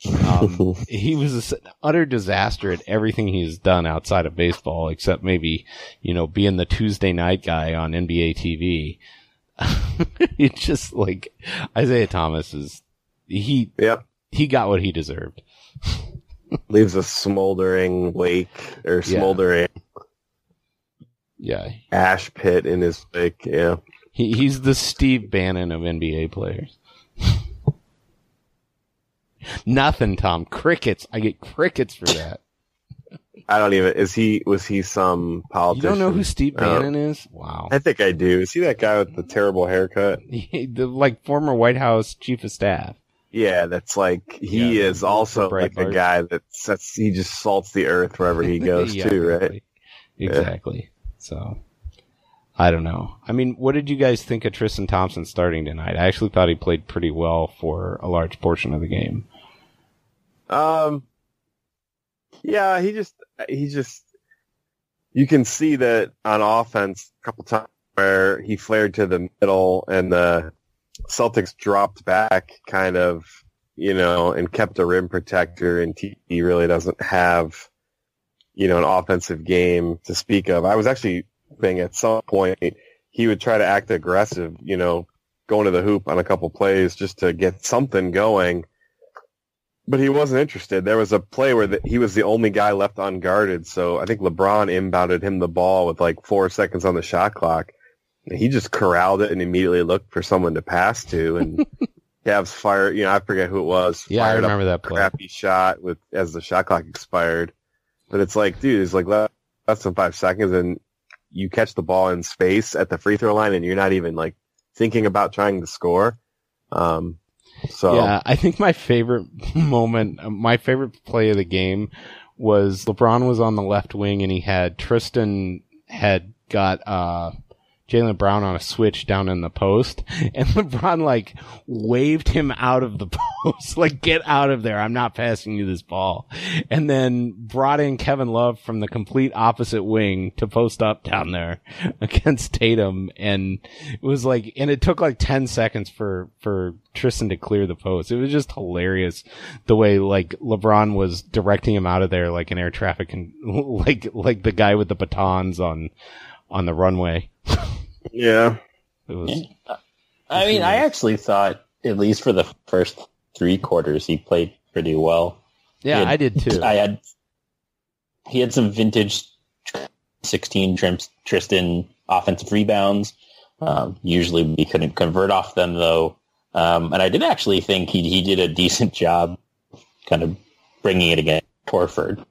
[0.06, 5.66] Um, he was an utter disaster at everything he's done outside of baseball, except maybe,
[6.02, 8.98] you know, being the Tuesday night guy on NBA TV.
[10.38, 11.32] it's just like
[11.76, 12.82] Isiah Thomas is,
[13.26, 15.42] he, yep, he got what he deserved.
[16.68, 19.68] leaves a smoldering wake or smoldering.
[21.38, 23.76] Yeah, ash pit in his like yeah.
[24.12, 26.78] he he's the Steve Bannon of NBA players.
[29.66, 30.44] Nothing, Tom.
[30.46, 31.06] Crickets.
[31.12, 32.40] I get crickets for that.
[33.48, 35.90] I don't even is he was he some politician?
[35.92, 37.28] You don't know who Steve Uh, Bannon is?
[37.30, 37.68] Wow.
[37.70, 38.40] I think I do.
[38.40, 40.20] Is he that guy with the terrible haircut?
[40.30, 42.96] The like former White House chief of staff.
[43.30, 47.40] Yeah, that's like he Yeah, is also the like the guy that that's he just
[47.40, 49.62] salts the earth wherever he goes Yeah, to, right?
[50.18, 50.18] exactly.
[50.18, 50.90] Exactly.
[51.18, 51.58] So
[52.56, 53.16] I don't know.
[53.26, 55.96] I mean, what did you guys think of Tristan Thompson starting tonight?
[55.96, 59.26] I actually thought he played pretty well for a large portion of the game.
[60.48, 61.02] Um,
[62.42, 63.14] yeah, he just
[63.48, 64.04] he just
[65.12, 69.84] you can see that on offense a couple times where he flared to the middle
[69.88, 70.52] and the
[71.08, 73.24] Celtics dropped back kind of,
[73.76, 77.68] you know, and kept a rim protector and he really doesn't have,
[78.54, 80.64] you know, an offensive game to speak of.
[80.64, 81.26] I was actually
[81.60, 82.58] thinking at some point
[83.10, 85.06] he would try to act aggressive, you know,
[85.46, 88.64] going to the hoop on a couple plays just to get something going.
[89.86, 90.84] But he wasn't interested.
[90.84, 93.66] There was a play where the, he was the only guy left unguarded.
[93.66, 97.34] So I think LeBron inbounded him the ball with like four seconds on the shot
[97.34, 97.72] clock.
[98.26, 101.36] And he just corralled it and immediately looked for someone to pass to.
[101.36, 101.66] And
[102.26, 104.06] Cavs fired, you know, I forget who it was.
[104.08, 104.96] Yeah, I remember that play.
[104.96, 107.52] crappy shot with as the shot clock expired.
[108.08, 109.28] But it's like, dude, it's like less,
[109.68, 110.80] less than five seconds and
[111.34, 114.14] you catch the ball in space at the free throw line and you're not even
[114.14, 114.36] like
[114.74, 116.18] thinking about trying to score.
[116.70, 117.18] Um,
[117.68, 121.90] so Yeah, I think my favorite moment, uh, my favorite play of the game
[122.36, 127.32] was LeBron was on the left wing and he had Tristan had got uh
[127.94, 130.02] Jaylen Brown on a switch down in the post
[130.34, 131.34] and LeBron like
[131.66, 133.06] waved him out of the
[133.44, 134.80] post, like get out of there.
[134.80, 136.28] I'm not passing you this ball.
[136.70, 141.30] And then brought in Kevin Love from the complete opposite wing to post up down
[141.30, 141.60] there
[142.00, 143.10] against Tatum.
[143.16, 143.60] And
[143.92, 147.76] it was like, and it took like 10 seconds for, for Tristan to clear the
[147.76, 148.10] post.
[148.10, 149.22] It was just hilarious
[149.66, 153.32] the way like LeBron was directing him out of there like an air traffic and
[153.44, 155.90] like, like the guy with the batons on,
[156.50, 157.30] on the runway.
[158.12, 158.56] Yeah.
[159.08, 159.42] It was,
[160.30, 162.98] I mean, I actually thought, at least for the first
[163.36, 165.38] three quarters, he played pretty well.
[165.82, 166.08] yeah, Yeah.
[166.08, 166.62] I did too.
[166.62, 167.00] I had
[168.28, 169.28] he had some vintage
[170.22, 173.12] 16 Trim- Tristan offensive rebounds.
[173.60, 176.16] Um, usually we couldn't convert off them though.
[176.54, 179.38] Um, and I did actually think he, he did a decent job
[180.06, 180.36] kind of
[180.82, 182.24] bringing it against Horford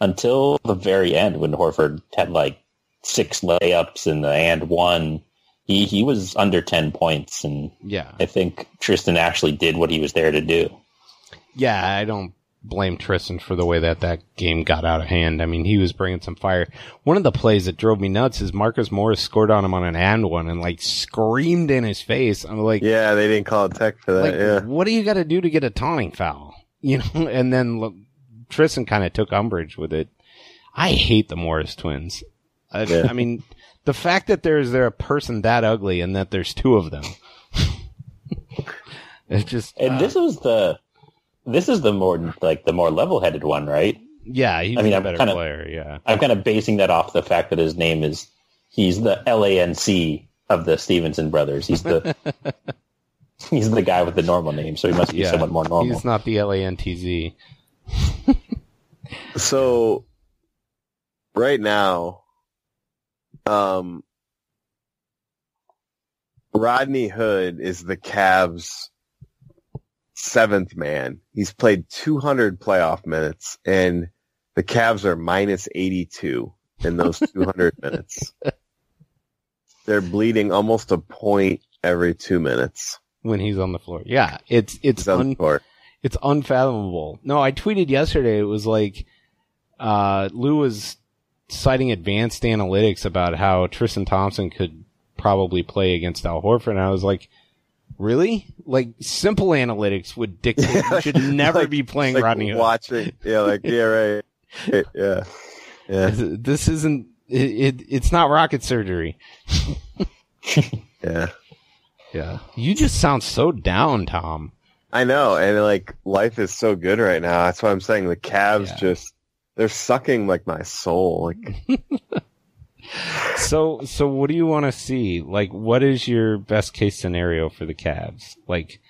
[0.00, 2.61] until the very end when Horford had like
[3.02, 5.22] six layups and the and one.
[5.64, 8.12] He, he was under 10 points and yeah.
[8.18, 10.68] I think Tristan actually did what he was there to do.
[11.54, 12.34] Yeah, I don't
[12.64, 15.42] blame Tristan for the way that that game got out of hand.
[15.42, 16.68] I mean, he was bringing some fire.
[17.04, 19.84] One of the plays that drove me nuts is Marcus Morris scored on him on
[19.84, 22.44] an and one and like screamed in his face.
[22.44, 24.22] I'm like, Yeah, they didn't call it tech for that.
[24.22, 24.60] like, yeah.
[24.60, 26.54] what do you got to do to get a taunting foul?
[26.84, 27.94] You know, and then look,
[28.48, 30.08] Tristan kind of took umbrage with it.
[30.74, 32.24] I hate the Morris twins.
[32.72, 33.06] I, Yeah.
[33.08, 33.42] I mean,
[33.84, 37.04] the fact that there's there a person that ugly and that there's two of them.
[39.28, 40.78] it's just, And uh, this was the
[41.46, 43.98] this is the more like the more level headed one, right?
[44.24, 45.68] yeah, he's I mean, a I'm better kinda- player.
[45.68, 45.98] Yeah.
[46.06, 48.28] I'm kind of basing that off the fact that his name is
[48.70, 51.66] he's the LANC of the Stevenson brothers.
[51.66, 52.14] He's the
[53.50, 55.92] he's the guy with the normal name, so he must be Yeah, somewhat more normal.
[55.92, 57.34] He's not the LANTZ.
[59.36, 60.04] So
[61.34, 62.21] right now,
[63.46, 64.02] um,
[66.54, 68.88] Rodney Hood is the Cavs'
[70.14, 71.20] seventh man.
[71.34, 74.08] He's played 200 playoff minutes, and
[74.54, 76.52] the Cavs are minus 82
[76.84, 78.32] in those 200 minutes.
[79.86, 82.98] They're bleeding almost a point every two minutes.
[83.22, 84.02] when he's on the floor.
[84.04, 85.58] Yeah, it's it's He's on the un,
[86.02, 87.18] it's unfathomable.
[87.24, 88.38] No, I tweeted yesterday.
[88.38, 89.06] It was like
[89.80, 90.96] uh, Lue was
[91.52, 94.84] citing advanced analytics about how Tristan Thompson could
[95.16, 97.28] probably play against Al Horford, and I was like,
[97.98, 98.46] really?
[98.66, 102.58] Like simple analytics would dictate you should never Like- be playing Like Rodney Hood.
[102.58, 104.24] watching, yeah, like yeah, right,
[104.94, 105.24] yeah,
[105.88, 107.06] yeah, This isn't.
[107.28, 109.16] It, it it's not rocket surgery.
[111.02, 111.28] yeah.
[112.12, 114.52] Yeah, you just sound so down, Tom.
[114.92, 117.44] I know, and like life is so good right now.
[117.46, 118.76] That's why I'm saying the Cavs Yeah.
[118.76, 119.14] just
[119.56, 121.32] they're sucking like my soul.
[121.34, 121.82] Like
[123.36, 125.22] So, so what do you want to see?
[125.22, 128.36] Like, what is your best case scenario for the Cavs?
[128.46, 128.80] Like,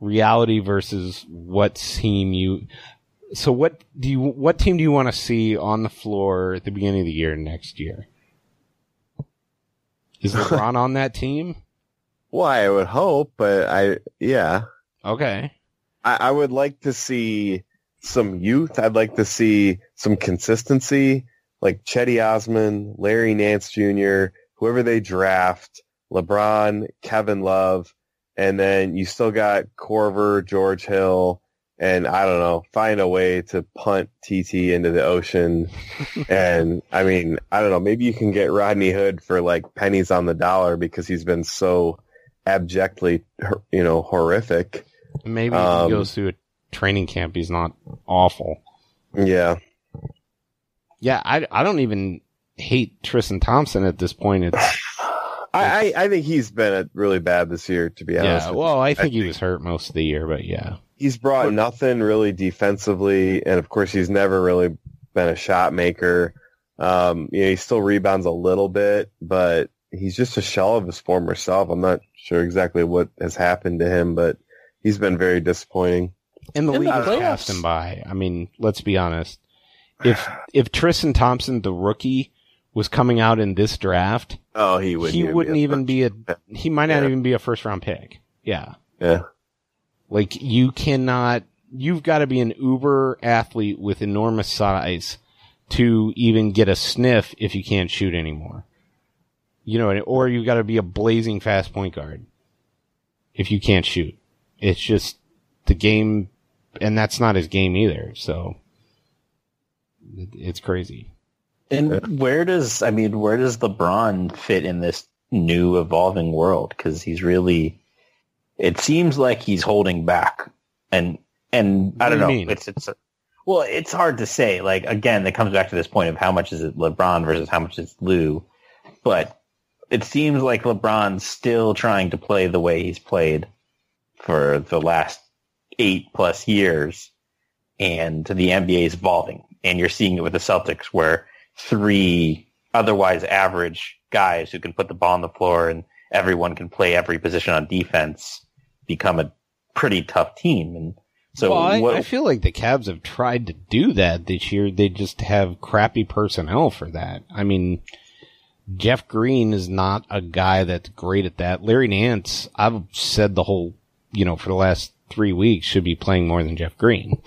[0.00, 2.66] reality versus what team you.
[3.34, 4.20] So, what do you?
[4.20, 7.12] What team do you want to see on the floor at the beginning of the
[7.12, 8.08] year next year?
[10.20, 11.56] Is LeBron on that team?
[12.30, 14.62] Well, I would hope, but I, yeah,
[15.04, 15.52] Okay.
[16.04, 17.62] I, I would like to see
[18.00, 18.78] some youth.
[18.78, 21.26] I'd like to see some consistency,
[21.60, 25.82] like Cedi Osman, Larry Nance Jr., whoever they draft,
[26.12, 27.94] LeBron, Kevin Love,
[28.36, 31.42] and then you still got Korver, George Hill,
[31.78, 35.70] and I don't know, find a way to punt TT into the ocean.
[36.28, 40.10] and I mean, I don't know, maybe you can get Rodney Hood for like pennies
[40.10, 42.00] on the dollar because he's been so
[42.46, 43.24] abjectly,
[43.72, 44.86] you know, horrific.
[45.24, 46.34] Maybe Um, he goes through a
[46.72, 47.34] training camp.
[47.34, 47.72] He's not
[48.06, 48.62] awful.
[49.14, 49.56] Yeah.
[51.00, 52.20] Yeah, I, I don't even
[52.56, 54.44] hate Tristan Thompson at this point.
[54.44, 54.56] It's
[55.54, 58.46] I, I, I think he's been really bad this year, to be honest.
[58.46, 58.50] yeah.
[58.50, 58.82] with Well, you.
[58.82, 60.76] I think he was hurt most of the year, but yeah.
[60.96, 64.76] he's brought nothing really defensively, and of course, he's never really
[65.14, 66.34] been a shot maker.
[66.78, 70.86] Um, you know, he still rebounds a little bit, but he's just a shell of
[70.86, 71.70] his former self.
[71.70, 74.36] I'm not sure exactly what has happened to him, but
[74.82, 76.12] he's been very disappointing.
[76.54, 77.20] And the In league the has playoffs.
[77.20, 78.02] passed him by.
[78.06, 79.38] I mean, let's be honest.
[80.04, 82.32] If if Tristan Thompson, the rookie,
[82.74, 85.14] was coming out in this draft, Oh, he wouldn't.
[85.14, 86.10] he wouldn't be a even be a.
[86.46, 87.08] He might not Yeah.
[87.08, 88.20] even be a first round pick.
[88.42, 88.74] Yeah.
[89.00, 89.22] Yeah,
[90.10, 95.18] Like you cannot, you've got to be an uber athlete with enormous size
[95.70, 98.64] to even get a sniff if you can't shoot anymore.
[99.64, 102.24] You know, or you've got to be a blazing fast point guard
[103.34, 104.16] if you can't shoot.
[104.58, 105.18] It's just
[105.66, 106.30] the game,
[106.80, 108.12] and that's not his game either.
[108.14, 108.56] So
[110.16, 111.10] it's crazy.
[111.70, 116.74] And where does I mean, where does LeBron fit in this new evolving world?
[116.76, 117.78] Because he's really,
[118.56, 120.50] it seems like he's holding back,
[120.90, 121.18] and
[121.52, 122.28] and I don't do know.
[122.28, 122.50] mean?
[122.50, 122.88] It's it's
[123.44, 124.62] well, it's hard to say.
[124.62, 127.48] Like again, it comes back to this point of how much is it LeBron versus
[127.48, 128.42] how much is Lue,
[129.04, 129.40] but
[129.90, 133.46] it seems like LeBron's still trying to play the way he's played
[134.16, 135.20] for the last
[135.78, 137.10] eight plus years,
[137.78, 141.26] and the NBA is evolving, and you're seeing it with the Celtics where
[141.56, 146.68] three otherwise average guys who can put the ball on the floor and everyone can
[146.68, 148.44] play every position on defense
[148.86, 149.32] become a
[149.74, 150.74] pretty tough team.
[150.76, 150.94] And
[151.34, 154.50] so well, I, what, I feel like the Cavs have tried to do that this
[154.50, 154.70] year.
[154.70, 157.22] They just have crappy personnel for that.
[157.30, 157.82] I mean,
[158.76, 161.62] Jeff Green is not a guy that's great at that.
[161.62, 163.74] Larry Nance, I've said the whole,
[164.12, 167.22] you know, for the last three weeks should be playing more than Jeff Green.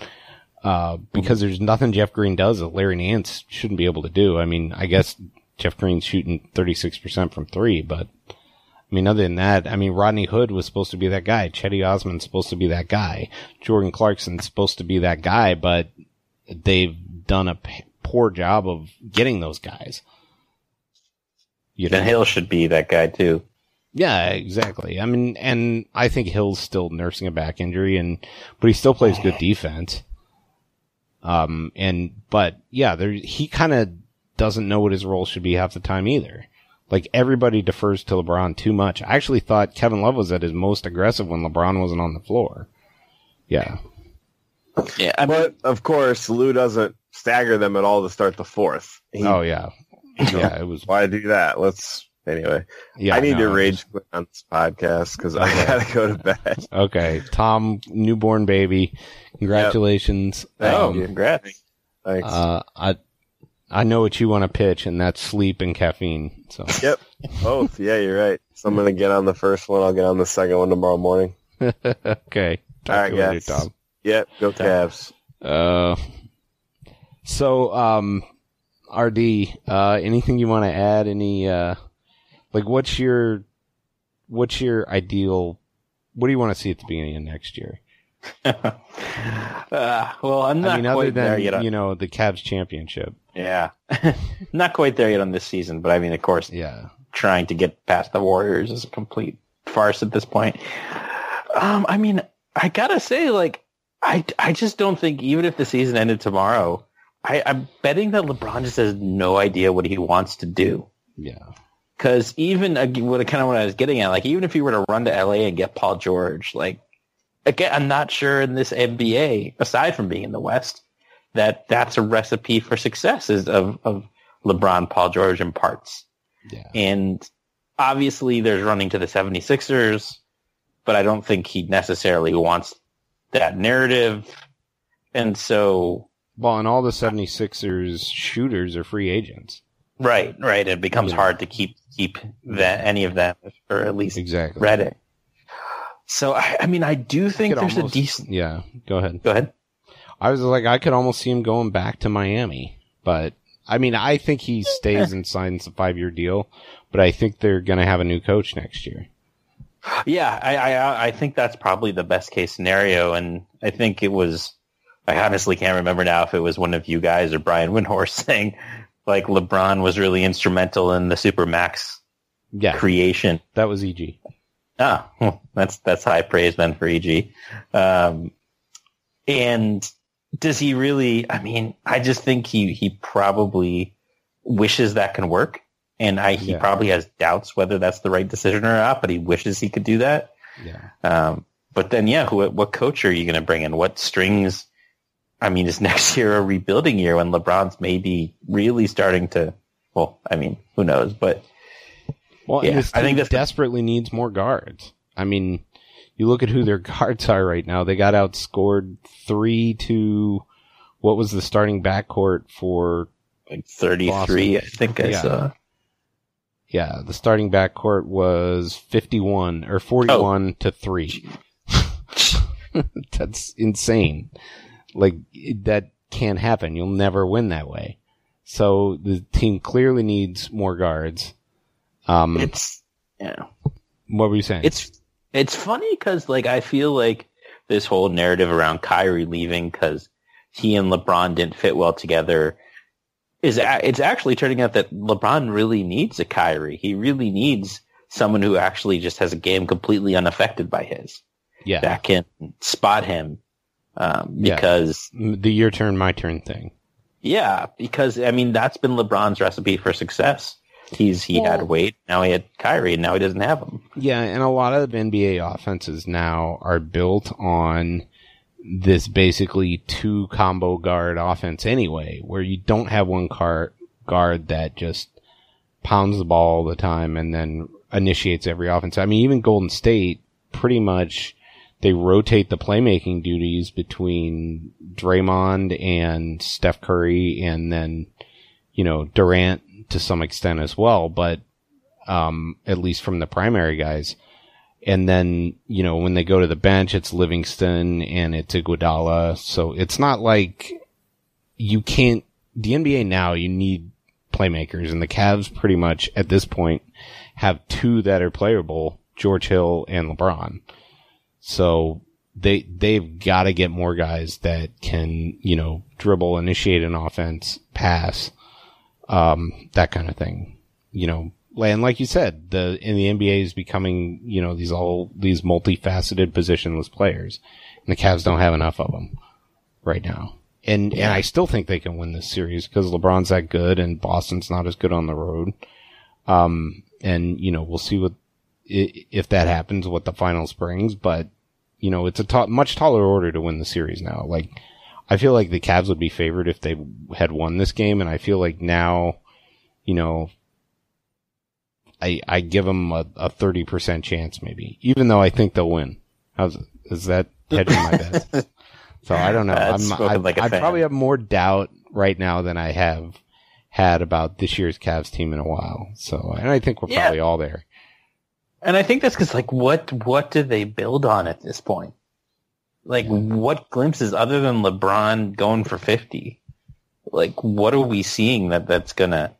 [0.62, 4.38] Uh, because there's nothing Jeff Green does that Larry Nance shouldn't be able to do.
[4.38, 5.16] I mean, I guess
[5.58, 10.26] Jeff Green's shooting 36% from three, but I mean, other than that, I mean, Rodney
[10.26, 11.48] Hood was supposed to be that guy.
[11.48, 13.28] Cedi Osman's supposed to be that guy.
[13.60, 15.88] Jordan Clarkson's supposed to be that guy, but
[16.48, 16.94] they've
[17.26, 20.02] done a p- poor job of getting those guys.
[21.74, 23.42] You Ben Hill should be that guy too.
[23.94, 25.00] Yeah, exactly.
[25.00, 28.18] I mean, and I think Hill's still nursing a back injury, and
[28.60, 30.02] but he still plays good defense.
[31.22, 33.90] Um, and but yeah, there he kind of
[34.36, 36.46] doesn't know what his role should be half the time either.
[36.90, 39.02] Like everybody defers to LeBron too much.
[39.02, 42.20] I actually thought Kevin Love was at his most aggressive when LeBron wasn't on the
[42.20, 42.68] floor.
[43.48, 43.78] Yeah,
[44.96, 48.44] Yeah, I mean, but of course, Lue doesn't stagger them at all to start the
[48.44, 49.00] fourth.
[49.12, 49.70] He, oh yeah,
[50.18, 50.58] yeah.
[50.60, 51.60] It was Why do that?
[51.60, 52.64] Let's anyway.
[52.96, 53.14] yeah.
[53.14, 56.66] I need no, to rage quit on this podcast because I gotta go to bed.
[56.72, 58.94] Okay, Tom, newborn baby,
[59.38, 60.46] congratulations.
[60.58, 61.62] Thank oh, Um, congrats.
[62.04, 62.28] Thanks.
[62.28, 62.96] Uh, I
[63.70, 66.44] I know what you want to pitch, and that's sleep and caffeine.
[66.50, 67.00] So yep,
[67.42, 67.80] both.
[67.80, 68.40] Yeah, you're right.
[68.54, 69.82] So I'm gonna get on the first one.
[69.82, 71.34] I'll get on the second one tomorrow morning.
[71.60, 73.46] okay, talk All right, to later, guys.
[73.46, 73.72] Tom.
[74.04, 75.12] Yep, go Cavs.
[75.40, 75.96] Uh,
[77.24, 78.22] so um,
[78.94, 81.06] RD, uh, anything you want to add?
[81.06, 81.76] Any uh,
[82.52, 83.44] like what's your
[84.28, 85.58] what's your ideal?
[86.14, 87.80] What do you want to see at the beginning of next year?
[88.44, 91.54] uh, well, I'm not I mean, other quite there yet.
[91.54, 93.14] On, you know the Cavs championship.
[93.34, 93.70] yeah,
[94.52, 95.80] not quite there yet on this season.
[95.80, 99.38] But I mean, of course, Yeah, trying to get past the Warriors is a complete
[99.66, 100.56] farce at this point.
[101.54, 102.22] Um, I mean,
[102.56, 103.64] I gotta say, like,
[104.02, 106.84] I, I just don't think even if the season ended tomorrow,
[107.24, 110.86] I, I'm betting that LeBron just has no idea what he wants to do.
[111.16, 111.38] yeah,
[112.02, 112.74] Because even
[113.06, 115.04] what kind of what I was getting at, like, even if he were to run
[115.04, 116.80] to LA and get Paul George, like,
[117.46, 120.82] again, I'm not sure in this NBA, aside from being in the West,
[121.34, 124.04] that that's a recipe for success is of, of
[124.44, 126.04] LeBron, Paul George, and parts.
[126.50, 126.66] yeah.
[126.74, 127.22] And
[127.78, 130.16] obviously there's running to the 76ers,
[130.84, 132.74] but I don't think he necessarily wants
[133.30, 134.28] that narrative.
[135.14, 139.62] And so, Well, and all the 76ers shooters are free agents.
[140.00, 140.66] right, right.
[140.66, 141.16] It becomes Yeah.
[141.18, 143.36] hard to keep keep that any of them,
[143.70, 144.60] or at least Exactly.
[144.62, 144.94] Redick.
[146.06, 148.30] So I, I mean, I do think Could there's almost- a decent.
[148.30, 149.22] Yeah, go ahead.
[149.22, 149.52] Go ahead.
[150.20, 153.34] I was like, I could almost see him going back to Miami, but
[153.66, 156.48] I mean, I think he stays and signs a five year deal,
[156.90, 159.08] but I think they're going to have a new coach next year.
[160.06, 164.12] Yeah, I, I I think that's probably the best case scenario, and I think it
[164.12, 164.52] was.
[165.08, 168.10] I honestly can't remember now if it was one of you guys or Brian Windhorst
[168.24, 168.56] saying
[169.06, 171.98] like LeBron was really instrumental in the Supermax
[172.52, 173.40] Yeah, creation.
[173.54, 174.18] that was EG.
[174.78, 177.32] Ah, well, that's that's high praise then for EG.
[177.74, 178.30] Um,
[179.28, 179.88] and
[180.38, 181.30] does he really?
[181.30, 183.94] I mean, I just think he he probably
[184.44, 185.60] wishes that can work,
[186.00, 186.58] and I he Yeah.
[186.58, 189.00] probably has doubts whether that's the right decision or not.
[189.00, 190.32] But he wishes he could do that.
[190.64, 190.80] Yeah.
[191.04, 191.44] Um,
[191.74, 193.76] but then, yeah, who, what coach are you going to bring in?
[193.76, 194.66] What strings?
[195.42, 199.52] I mean, is next year a rebuilding year when LeBron's maybe really starting to?
[199.94, 201.12] Well, I mean, who knows?
[201.12, 201.44] But
[202.46, 204.92] Well, Yeah, I think team that's the- desperately needs more guards.
[205.16, 205.64] I mean,
[206.16, 207.84] you look at who their guards are right now.
[207.84, 210.44] They got outscored three to
[211.00, 213.08] what was the starting backcourt for?
[213.50, 215.20] like 33, I think I Yeah.
[215.22, 215.50] saw.
[216.68, 220.56] Yeah, the starting backcourt was fifty-one or forty-one Oh.
[220.60, 221.28] to three.
[223.18, 224.30] That's insane.
[224.94, 225.16] Like
[225.62, 226.76] that can't happen.
[226.76, 227.98] You'll never win that way.
[228.44, 231.34] So the team clearly needs more guards.
[232.06, 232.82] Um, It's
[233.20, 233.46] yeah.
[234.08, 234.64] what were you saying?
[234.64, 235.00] It's
[235.32, 237.28] it's funny because like I feel like
[237.68, 240.08] this whole narrative around Kyrie leaving because
[240.50, 242.58] he and LeBron didn't fit well together
[243.40, 246.76] is a- it's actually turning out that LeBron really needs a Kyrie.
[246.76, 251.22] He really needs someone who actually just has a game completely unaffected by his
[251.64, 251.80] yeah.
[251.80, 252.24] that can
[252.60, 253.38] spot him.
[253.96, 254.54] Um, Yeah.
[254.56, 256.70] because the your turn, my turn thing.
[257.20, 260.56] yeah, because I mean that's been LeBron's recipe for success.
[260.90, 263.82] He's he had Well- Wade, now he had Kyrie, and now he doesn't have him.
[263.96, 268.04] Yeah, and a lot of NBA offenses now are built on
[268.64, 273.72] this basically two combo guard offense anyway, where you don't have one car-
[274.06, 275.08] guard that just
[275.82, 278.98] pounds the ball all the time and then initiates every offense.
[278.98, 280.20] I mean, even Golden State
[280.52, 281.34] pretty much
[281.82, 288.06] they rotate the playmaking duties between Draymond and Steph Curry and then,
[288.72, 291.40] you know, Durant to some extent as well, but
[292.06, 294.14] um, at least from the primary guys.
[294.84, 299.36] And then, you know, when they go to the bench, it's Livingston and it's Iguodala.
[299.36, 300.72] So it's not like
[301.56, 302.24] you can't,
[302.54, 303.90] the NBA now, you need
[304.32, 306.82] playmakers and the Cavs pretty much at this point
[307.36, 310.60] have two that are playable, George Hill and LeBron.
[311.44, 312.00] So
[312.36, 317.58] they, they've got to get more guys that can, you know, dribble, initiate an offense,
[317.74, 318.30] pass,
[319.08, 320.56] um, that kind of thing.
[320.92, 324.72] You know, and like you said, the in the NBA is becoming you know these
[324.72, 327.40] all these multifaceted positionless players,
[327.86, 329.18] and the Cavs don't have enough of them
[329.82, 330.36] right now.
[330.64, 334.00] And and I still think they can win this series because LeBron's that good and
[334.00, 335.52] Boston's not as good on the road.
[336.26, 338.12] Um, and you know we'll see what
[338.64, 340.94] if that happens, what the finals brings.
[340.94, 341.28] But
[341.78, 344.24] you know it's a ta- much taller order to win the series now.
[344.26, 344.50] Like
[345.10, 346.76] I feel like the Cavs would be favored if they
[347.16, 349.16] had won this game, and I feel like now,
[349.84, 350.30] you know,
[352.00, 355.98] I I give them a, a 30% chance maybe, even though I think they'll win.
[356.36, 356.56] How's
[356.86, 358.46] is that hedging my bets?
[359.04, 359.54] So I don't know.
[359.56, 363.16] That's I'm, I, like I probably have more doubt right now than I have
[363.68, 365.88] had about this year's Cavs team in a while.
[365.96, 367.00] So, and I think we're Yeah.
[367.00, 367.64] probably all there.
[368.62, 371.94] And I think that's because, like, what what do they build on at this point?
[372.84, 376.40] Like, what glimpses other than LeBron going for fifty?
[377.10, 379.34] Like, what are we seeing that that's gonna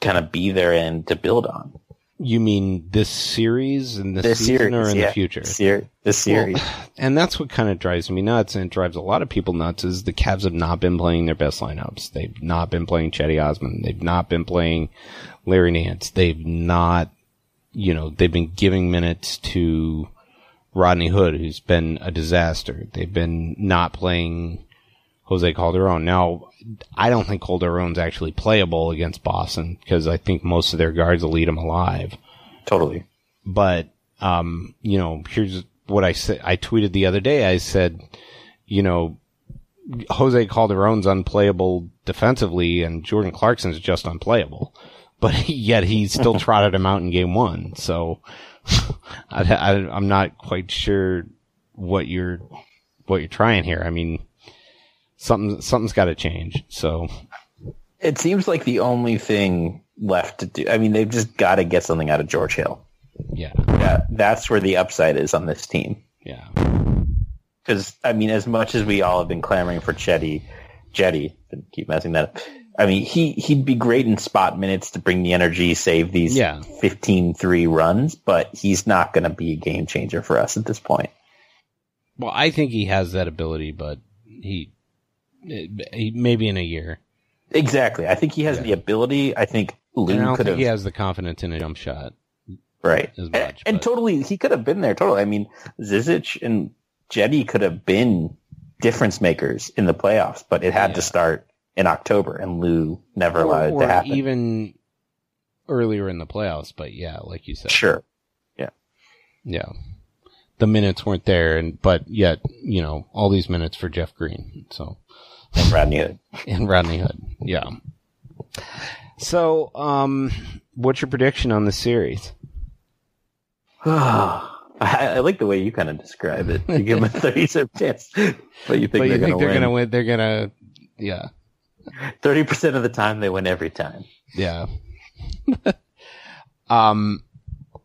[0.00, 1.78] kind of be there and to build on
[2.18, 5.06] You mean this series and this, this season series or in yeah.
[5.06, 5.44] the future?
[5.44, 6.56] Ser- this series.
[6.56, 9.54] Well, and that's what kind of drives me nuts, and drives a lot of people
[9.54, 9.84] nuts.
[9.84, 12.12] Is the Cavs have not been playing their best lineups.
[12.12, 13.82] They've not been playing Cedi Osman.
[13.82, 14.88] They've not been playing
[15.46, 16.10] Larry Nance.
[16.10, 17.10] They've not,
[17.72, 20.08] you know, they've been giving minutes to
[20.74, 22.86] Rodney Hood, who's been a disaster.
[22.92, 24.64] They've been not playing
[25.24, 26.04] Jose Calderon.
[26.04, 26.50] Now,
[26.94, 31.24] I don't think Calderon's actually playable against Boston because I think most of their guards
[31.24, 32.16] will eat him alive
[32.66, 33.04] totally.
[33.44, 33.88] but
[34.20, 36.40] um, you know, here's what I said.
[36.44, 37.44] I tweeted the other day.
[37.46, 38.00] I said,
[38.66, 39.18] you know,
[40.10, 44.74] Jose Calderon's unplayable defensively, and Jordan Clarkson's just unplayable.
[45.22, 47.74] But yet he still trotted him out in game one.
[47.76, 48.20] So
[49.30, 51.24] I, I, I'm not quite sure
[51.72, 52.40] what you're
[53.06, 53.82] what you're trying here.
[53.82, 54.22] I mean,
[55.16, 56.64] something something's got to change.
[56.68, 57.08] So
[58.00, 60.66] It seems like the only thing left to do.
[60.68, 62.84] I mean, they've just got to get something out of George Hill.
[63.32, 63.52] Yeah.
[63.56, 66.02] That that's where the upside is on this team.
[66.24, 66.48] Yeah.
[67.64, 70.42] Because I mean, as much as we all have been clamoring for Chetty,
[70.92, 71.36] Jetty,
[71.72, 72.38] keep messing that up.
[72.78, 76.36] I mean, he he'd be great in spot minutes to bring the energy, save these
[76.36, 76.62] Yeah.
[76.82, 80.80] 15-3 runs, but he's not going to be a game changer for us at this
[80.80, 81.10] point.
[82.18, 84.72] Well, I think he has that ability, but he,
[85.42, 86.98] he maybe in a year.
[87.50, 88.06] Exactly.
[88.08, 88.62] I think he has Yeah.
[88.62, 89.36] the ability.
[89.36, 92.14] I think Lue could have he has the confidence in a jump shot.
[92.84, 94.94] right as And- much, and, but- totally he could have been there.
[94.94, 95.20] Totally.
[95.20, 95.46] I mean,
[95.80, 96.70] Zizic and
[97.10, 98.36] Cedi could have been
[98.80, 100.94] difference makers in the playoffs, but it had Yeah.
[100.94, 101.46] to start
[101.76, 104.12] in October, and Lue never Or, allowed it to happen.
[104.12, 104.74] even
[105.68, 107.70] earlier in the playoffs, but yeah, like you said.
[107.70, 108.04] sure.
[108.58, 108.70] Yeah.
[109.44, 109.70] Yeah.
[110.58, 114.66] The minutes weren't there and but yet, you know, all these minutes for Jeff Green.
[114.70, 114.98] So
[115.54, 116.18] And Rodney Hood.
[116.46, 117.18] and Rodney Hood.
[117.40, 117.68] Yeah.
[119.18, 120.30] So, um
[120.74, 122.32] what's your prediction on the series?
[123.84, 124.48] I,
[124.80, 126.62] I like the way you kind of describe it.
[126.68, 128.10] You give them a 30 percent chance,
[128.66, 129.90] but you think but they're going they're to win.
[129.90, 130.50] they're gonna
[130.98, 131.28] yeah.
[132.22, 134.04] 30% of the time, they win every time.
[134.34, 134.66] Yeah.
[136.70, 137.22] um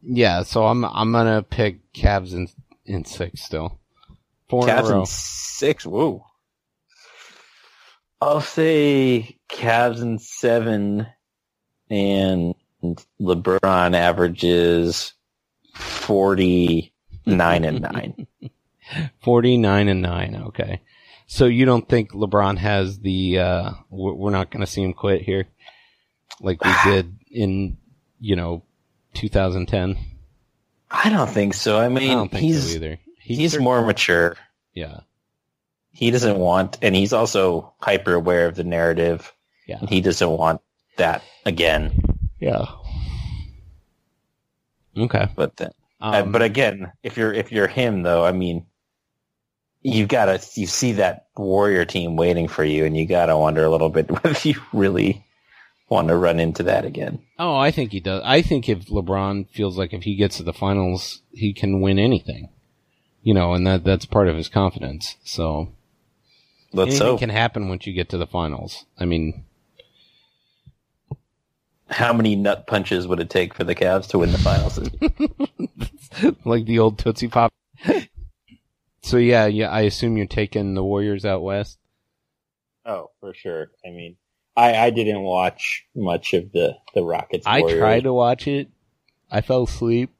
[0.01, 2.47] yeah, so I'm I'm gonna pick Cavs in
[2.85, 3.79] in six still.
[4.47, 4.99] Four in Cavs a row.
[5.01, 5.85] in six.
[5.85, 6.25] Whoa.
[8.21, 11.07] I'll say Cavs in seven,
[11.89, 12.55] and
[13.19, 15.13] LeBron averages
[15.73, 16.93] forty
[17.25, 18.27] nine and nine.
[19.21, 20.43] 49 and 9.
[20.47, 20.81] Okay.
[21.27, 25.21] So you don't think LeBron has the, uh, we're not going to see him quit
[25.21, 25.45] here
[26.41, 27.77] like we did in,
[28.19, 28.63] you know,
[29.13, 29.97] 2010?
[30.89, 31.79] I don't think so.
[31.79, 32.99] I mean, I don't think he's so either.
[33.19, 34.37] he's cer- more mature.
[34.73, 35.01] Yeah.
[35.91, 39.33] He doesn't want, and he's also hyper aware of the narrative.
[39.67, 39.79] Yeah.
[39.79, 40.61] And he doesn't want
[40.95, 41.99] that again.
[42.39, 42.65] Yeah.
[44.95, 45.27] Okay.
[45.35, 48.65] But then, Uh, Um, but again, if you're if you're him though, I mean,
[49.87, 53.69] you gotta you see that warrior team waiting for you, and you gotta wonder a
[53.69, 55.23] little bit whether you really
[55.89, 57.19] want to run into that again.
[57.39, 58.21] oh, I think he does.
[58.25, 61.97] I think if LeBron feels like if he gets to the finals, he can win
[61.99, 62.49] anything.
[63.23, 65.15] You know, and that that's part of his confidence.
[65.23, 65.69] So
[66.73, 67.19] Let's anything hope.
[67.19, 68.85] can happen once you get to the finals.
[68.99, 69.45] I mean,
[71.89, 74.77] How many nut punches would it take for the Cavs to win the finals?
[76.45, 77.53] like the old Tootsie Pop.
[79.07, 81.79] So yeah, yeah, I assume you're taking the Warriors out west.
[82.85, 83.71] oh, for sure.
[83.85, 84.17] I mean,
[84.55, 87.45] I I didn't watch much of the the Rockets.
[87.47, 87.79] I Warriors.
[87.79, 88.69] tried to watch it.
[89.31, 90.11] I fell asleep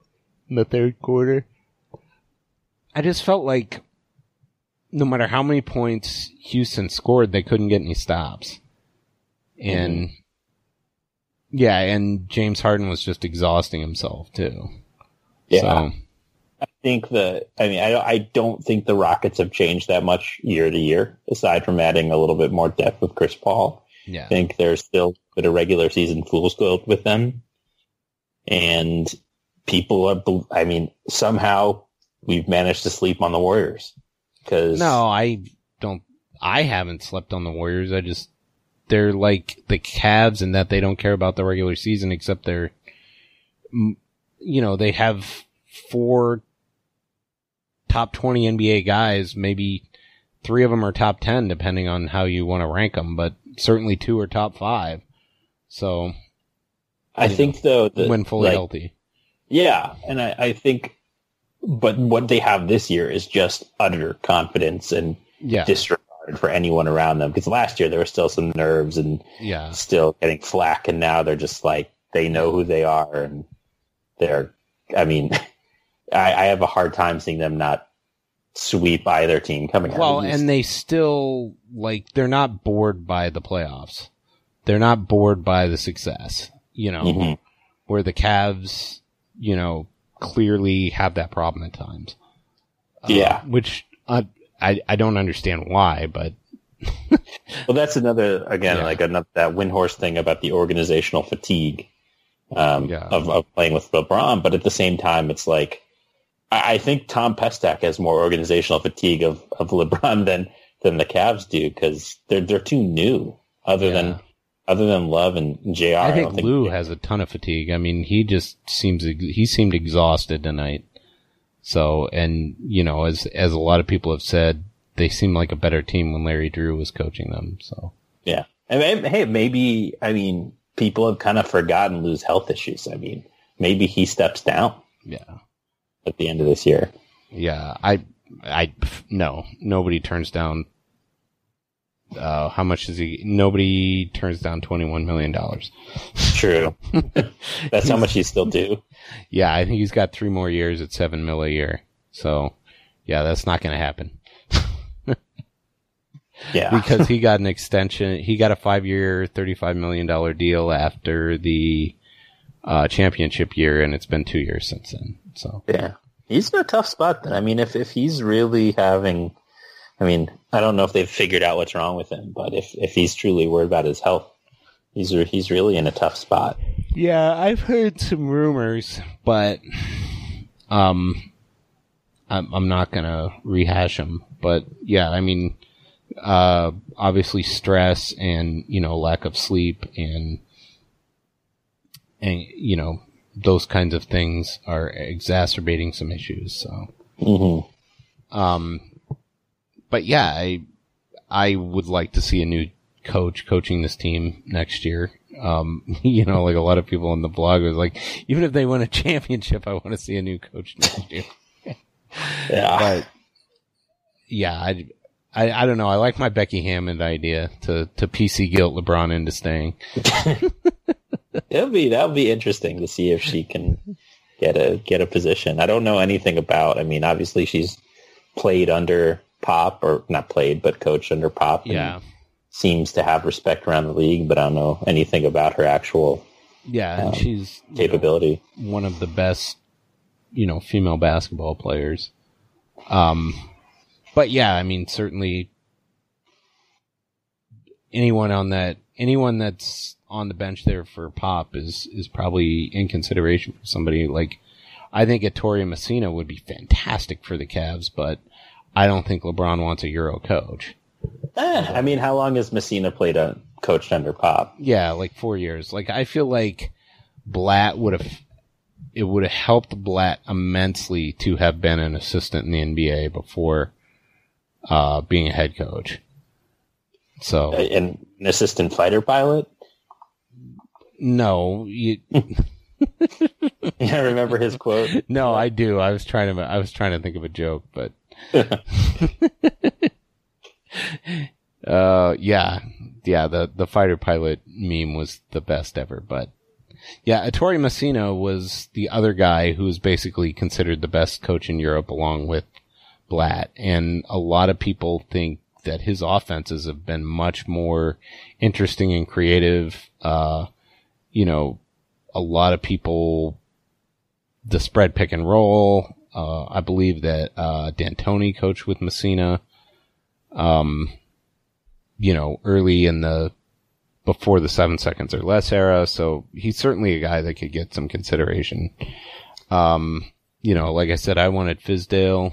[0.50, 1.46] in the third quarter.
[2.96, 3.82] I just felt like
[4.92, 8.60] no matter how many points Houston scored, they couldn't get any stops.
[9.62, 9.70] Mm-hmm.
[9.70, 10.10] And
[11.52, 14.70] yeah, and James Harden was just exhausting himself too.
[15.48, 15.62] Yeah.
[15.62, 15.92] So,
[16.60, 20.04] I think the, I mean, I, don't- I don't think the Rockets have changed that
[20.04, 23.86] much year to year, aside from adding a little bit more depth with Chris Paul.
[24.06, 24.26] yeah.
[24.26, 27.44] I think there's still a bit of regular season fool's gold with them.
[28.48, 29.14] And
[29.66, 30.24] people are,
[30.58, 31.84] I mean, somehow
[32.22, 33.94] we've managed to sleep on the Warriors.
[34.46, 35.44] Cause No, I
[35.82, 36.02] don't.
[36.42, 37.92] I haven't slept on the Warriors.
[37.92, 38.30] I just
[38.88, 42.72] they're like the Cavs in that they don't care about the regular season except they're,
[43.74, 45.44] you know, they have
[45.92, 46.42] four
[47.90, 49.36] top twenty NBA guys.
[49.36, 49.84] Maybe
[50.44, 53.16] three of them are top ten, depending on how you want to rank them.
[53.16, 55.02] But certainly two are top five.
[55.70, 56.14] So
[57.18, 58.94] I think though, that, when fully like, healthy,
[59.50, 60.96] Yeah, and I, I think,
[61.64, 66.02] but what they have this year is just utter confidence and yeah, disregard
[66.36, 67.32] for anyone around them.
[67.32, 71.24] Because last year there were still some nerves and yeah, still getting flack, and now
[71.24, 73.46] they're just like they know who they are, and
[74.20, 74.54] they're.
[74.96, 75.32] I mean,
[76.14, 77.88] I, I have a hard time seeing them not
[78.54, 80.00] sweep either team coming out.
[80.00, 80.40] Well, of the East.
[80.40, 84.10] and they still like they're not bored by the playoffs.
[84.66, 86.52] They're not bored by the success.
[86.74, 87.38] You know, Mhm.
[87.88, 89.02] where the Cavs,
[89.40, 89.88] you know,
[90.20, 92.16] clearly have that problem at times.
[93.04, 93.42] Uh, Yeah.
[93.46, 94.28] which I,
[94.62, 96.34] I I don't understand why, but
[97.68, 98.84] well, that's another again Yeah.
[98.84, 101.88] like another that Windhorst thing about the organizational fatigue
[102.56, 103.08] um, Yeah.
[103.12, 105.82] of, of playing with LeBron, but at the same time, it's like
[106.52, 110.50] I, I think Tom Pestak has more organizational fatigue of, of LeBron than
[110.82, 113.38] than the Cavs do because they're they're too new.
[113.66, 113.94] Other Yeah.
[113.94, 114.20] than
[114.70, 115.96] other than Love and Jr.
[115.98, 117.70] I think don't Lue has a ton of fatigue.
[117.70, 120.84] I mean, he just seems he seemed exhausted tonight.
[121.62, 124.64] So, and you know, as as a lot of people have said,
[124.96, 127.58] they seem like a better team when Larry Drew was coaching them.
[127.62, 127.92] So,
[128.24, 128.46] Yeah.
[128.70, 132.88] And may- hey, maybe, I mean, people have kind of forgotten Lue's health issues.
[132.88, 133.24] I mean,
[133.60, 134.74] maybe he steps down
[135.06, 135.24] Yeah.
[136.08, 136.90] At the end of this year.
[137.30, 137.76] Yeah.
[137.84, 138.06] I,
[138.44, 138.74] I,
[139.10, 140.66] no, nobody turns down,
[142.18, 143.22] uh, how much is he?
[143.26, 145.36] Nobody turns down $21 million.
[146.16, 146.76] True.
[147.72, 148.82] That's how much he's still due.
[149.30, 149.54] Yeah.
[149.54, 151.82] I think he's got three more years at seven mil a year.
[152.12, 152.56] So
[153.08, 154.12] yeah, that's not going to happen.
[156.54, 156.70] Yeah.
[156.70, 158.20] because he got an extension.
[158.20, 161.96] He got a five year, $35 million deal after the
[162.64, 165.18] uh, championship year, and it's been two years since then.
[165.38, 165.94] So, Yeah.
[166.28, 167.32] He's in a tough spot then.
[167.32, 169.34] I mean, if, if he's really having,
[169.98, 172.76] I mean, I don't know if they've figured out what's wrong with him, but if,
[172.76, 174.30] if he's truly worried about his health,
[174.94, 176.60] he's, he's really in a tough spot.
[176.94, 179.62] yeah, I've heard some rumors, but
[180.70, 181.32] um,
[182.30, 184.26] I'm, I'm not going to rehash them.
[184.42, 185.56] But yeah, I mean,
[186.22, 190.40] uh, obviously stress and, you know, lack of sleep and,
[192.22, 193.02] and, you know,
[193.44, 196.56] those kinds of things are exacerbating some issues.
[196.56, 197.60] So, hmm
[198.30, 198.82] um,
[199.90, 200.62] but yeah, I,
[201.30, 202.70] I would like to see a new
[203.06, 205.12] coach coaching this team next year.
[205.42, 208.52] Um, you know, like a lot of people on the blog was like, even if
[208.52, 211.24] they win a championship, I want to see a new coach next year.
[212.50, 212.80] Yeah.
[212.80, 213.08] but
[214.30, 214.88] yeah, I,
[215.36, 215.90] I, I don't know.
[215.90, 219.76] I like my Becky Hammon idea to, to PC guilt LeBron into staying.
[221.50, 223.78] It'll be that'll be interesting to see if she can
[224.40, 225.60] get a get a position.
[225.60, 226.78] I don't know anything about.
[226.78, 227.78] I mean, obviously she's
[228.36, 231.64] played under Pop or not played, but coached under Pop.
[231.66, 232.00] and Yeah.
[232.50, 236.26] seems to have respect around the league, but I don't know anything about her actual
[236.70, 237.08] Yeah.
[237.08, 238.42] Um, she's you know, capability.
[238.58, 239.58] one of the best,
[240.34, 242.12] you know, female basketball players.
[242.90, 243.34] Um,
[244.16, 245.50] but yeah, I mean, certainly
[247.94, 252.88] anyone on that, anyone that's on the bench there for Pop is, is probably in
[252.88, 254.40] consideration for somebody like,
[254.94, 258.20] I think Ettore Messina would be fantastic for the Cavs, but
[258.76, 260.76] I don't think LeBron wants a Euro coach.
[261.36, 264.56] Eh, I mean, how long has Messina played a coached under Pop?
[264.60, 265.74] Yeah, like four years.
[265.74, 266.72] Like I feel like
[267.26, 268.22] Blatt would have
[268.94, 273.72] it would have helped Blatt immensely to have been an assistant in the NBA before
[274.68, 276.00] uh, being a head coach.
[277.22, 279.48] So An, an assistant fighter pilot?
[281.00, 282.00] No, you,
[283.80, 284.90] Yeah, remember his quote?
[285.10, 285.80] no, I do.
[285.80, 287.92] I was trying to I was trying to think of a joke, but
[291.66, 292.60] uh, yeah,
[293.04, 293.28] yeah.
[293.28, 296.30] The the fighter pilot meme was the best ever, but
[297.04, 301.60] yeah, Ettore Messina was the other guy who was basically considered the best coach in
[301.60, 302.46] Europe, along with
[303.10, 307.98] Blatt, and a lot of people think that his offenses have been much more
[308.40, 309.90] interesting and creative.
[310.02, 310.48] Uh,
[311.18, 311.60] you know,
[312.14, 313.42] a lot of people
[314.46, 315.96] the spread pick and roll.
[316.14, 319.42] Uh, I believe that uh, D'Antoni coached with Messina.
[320.32, 320.94] Um,
[321.98, 323.32] you know, early in the
[324.06, 327.74] before the seven seconds or less era, so he's certainly a guy that could get
[327.74, 328.70] some consideration.
[329.50, 330.06] Um,
[330.44, 332.32] you know, like I said, I wanted Fizdale.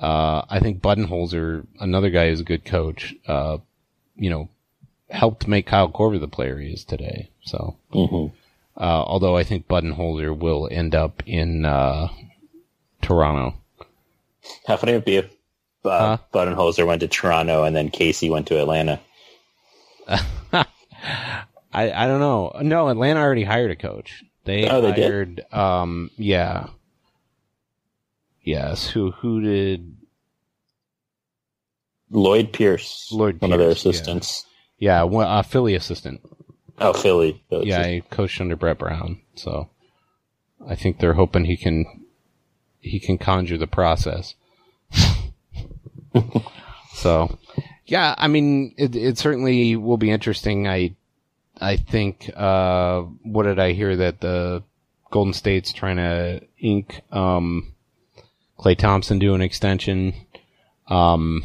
[0.00, 3.58] Uh, I think Budenholzer, another guy who's a good coach, uh,
[4.14, 4.48] you know,
[5.10, 7.30] helped make Kyle Korver the player he is today.
[7.46, 8.26] So, hmm
[8.78, 12.08] uh, although I think Budenholzer will end up in uh,
[13.00, 13.56] Toronto.
[14.66, 15.30] How funny it would be if
[15.84, 16.18] uh, Huh?
[16.34, 19.00] Budenholzer went to Toronto and then Casey went to Atlanta.
[20.08, 20.64] I
[21.72, 22.52] I don't know.
[22.60, 24.22] No, Atlanta already hired a coach.
[24.44, 25.40] They Oh, they did?
[25.52, 26.68] Um, yeah.
[28.42, 28.88] Yes.
[28.88, 29.96] Who who did?
[32.10, 33.90] Lloyd Pierce, Lloyd one of their Pierce, yeah.
[33.90, 34.46] assistants.
[34.78, 36.20] Yeah, one, uh, Philly assistant.
[36.78, 37.42] Oh, Philly.
[37.48, 37.80] Philly Yeah.
[37.80, 39.68] I coached under Brett Brown, so
[40.66, 42.04] I think they're hoping he can
[42.80, 44.34] he can conjure the process.
[46.94, 47.38] so,
[47.86, 50.68] yeah, I mean, it, it certainly will be interesting.
[50.68, 50.94] I
[51.60, 54.62] I think uh, what did I hear that the
[55.10, 57.74] Golden State's trying to ink um,
[58.58, 60.14] Klay Thompson do an extension.
[60.88, 61.42] Um,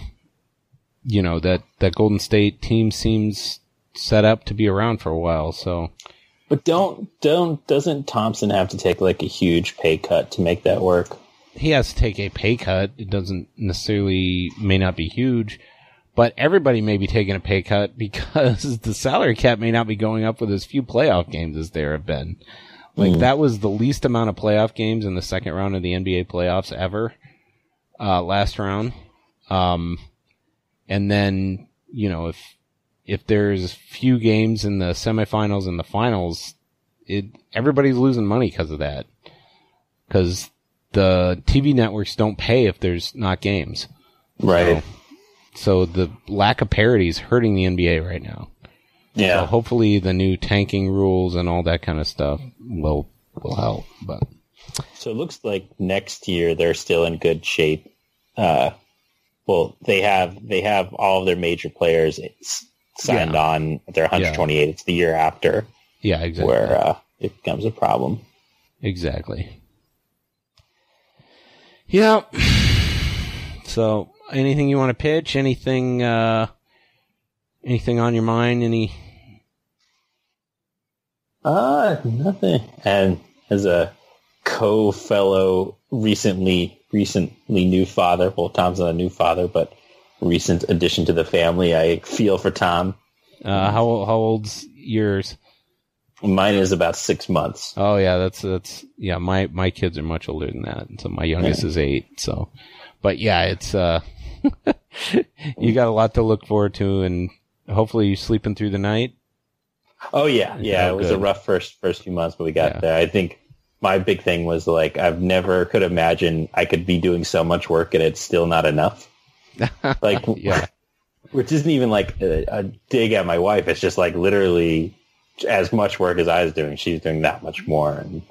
[1.04, 3.60] you know that that Golden State team seems
[3.94, 5.52] set up to be around for a while.
[5.52, 5.92] So
[6.50, 10.64] But don't don't doesn't Thompson have to take like a huge pay cut to make
[10.64, 11.18] that work?
[11.54, 12.92] he has to take a pay cut.
[12.98, 15.60] It doesn't necessarily may not be huge,
[16.16, 19.96] but everybody may be taking a pay cut because the salary cap may not be
[19.96, 22.38] going up with as few playoff games as there have been.
[22.98, 25.94] Like that was the least amount of playoff games in the second round of the
[25.94, 27.14] NBA playoffs ever.
[28.00, 28.94] Uh, last round.
[29.50, 29.98] Um,
[30.90, 32.38] and then, you know, if,
[33.12, 36.54] if there's few games in the semifinals and the finals,
[37.06, 39.06] it everybody's losing money because of that.
[40.08, 40.50] Because
[40.94, 43.90] the TV networks don't pay if there's not games.
[44.40, 44.82] Right.
[45.54, 48.50] So, so the lack of parity is hurting the NBA right now.
[49.14, 49.42] Yeah.
[49.42, 53.86] So hopefully the new tanking rules and all that kind of stuff will will help.
[54.04, 54.24] But
[54.94, 57.94] So it looks like next year they're still in good shape.
[58.38, 58.72] Uh,
[59.46, 62.22] well, they have they have all of their major players
[62.98, 63.42] signed Yeah.
[63.42, 63.80] on.
[63.88, 64.70] They're 128.
[64.70, 65.66] It's the year after
[66.02, 66.48] yeah, exactly.
[66.48, 68.22] where uh, it becomes a problem.
[68.82, 69.62] Exactly.
[71.88, 72.22] Yeah.
[73.64, 75.38] So, anything you want to pitch?
[75.38, 76.04] Anything?
[76.04, 76.48] uh
[77.64, 78.64] Anything on your mind?
[78.64, 78.92] Any?
[81.46, 82.62] Uh, nothing.
[82.84, 83.20] And
[83.50, 83.94] as a
[84.44, 89.72] co-fellow, recently recently new father, well, Tom's not a new father, but
[90.22, 92.96] recent addition to the family, I feel for Tom.
[93.44, 95.38] Uh, how how old's yours?
[96.24, 97.74] Mine is about six months.
[97.76, 99.18] Oh yeah, that's that's yeah.
[99.18, 100.88] My my kids are much older than that.
[101.00, 102.20] So my youngest is eight.
[102.20, 102.50] So,
[103.02, 104.02] but yeah, it's uh,
[105.58, 107.32] you got a lot to look forward to, and
[107.68, 109.16] hopefully you're sleeping through the night.
[110.14, 110.90] Oh yeah, yeah.
[110.90, 111.16] Oh, it was good.
[111.16, 112.80] a rough first first few months, but we got Yeah.
[112.82, 112.98] there.
[112.98, 113.40] I think
[113.82, 117.68] my big thing was like I've never could imagine I could be doing so much
[117.70, 119.08] work and it's still not enough.
[120.02, 120.66] Like Yeah,
[121.32, 123.68] which isn't even like a, a dig at my wife.
[123.68, 124.96] It's just like literally
[125.48, 128.22] as much work as I was doing, she's doing that much more, and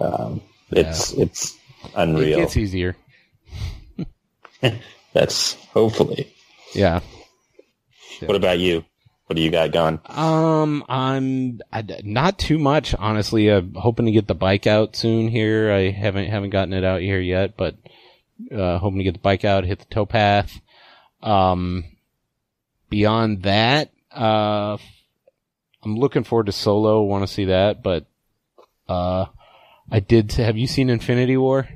[0.00, 0.40] um,
[0.70, 2.38] it's it's it unreal.
[2.38, 2.96] gets easier.
[5.12, 6.32] That's hopefully.
[6.74, 7.00] Yeah.
[8.20, 8.84] What about you?
[9.26, 10.00] What do you got going?
[10.06, 13.48] Um, I'm I, not too much, honestly.
[13.48, 15.28] I'm hoping to get the bike out soon.
[15.28, 17.76] Here, I haven't haven't gotten it out here yet, but
[18.54, 20.60] uh, hoping to get the bike out, hit the towpath.
[21.22, 21.84] Um,
[22.88, 24.76] beyond that, uh,
[25.82, 27.02] I'm looking forward to Solo.
[27.02, 28.06] Want to see that, but
[28.88, 29.26] uh,
[29.90, 30.32] I did.
[30.32, 31.68] Have you seen Infinity War?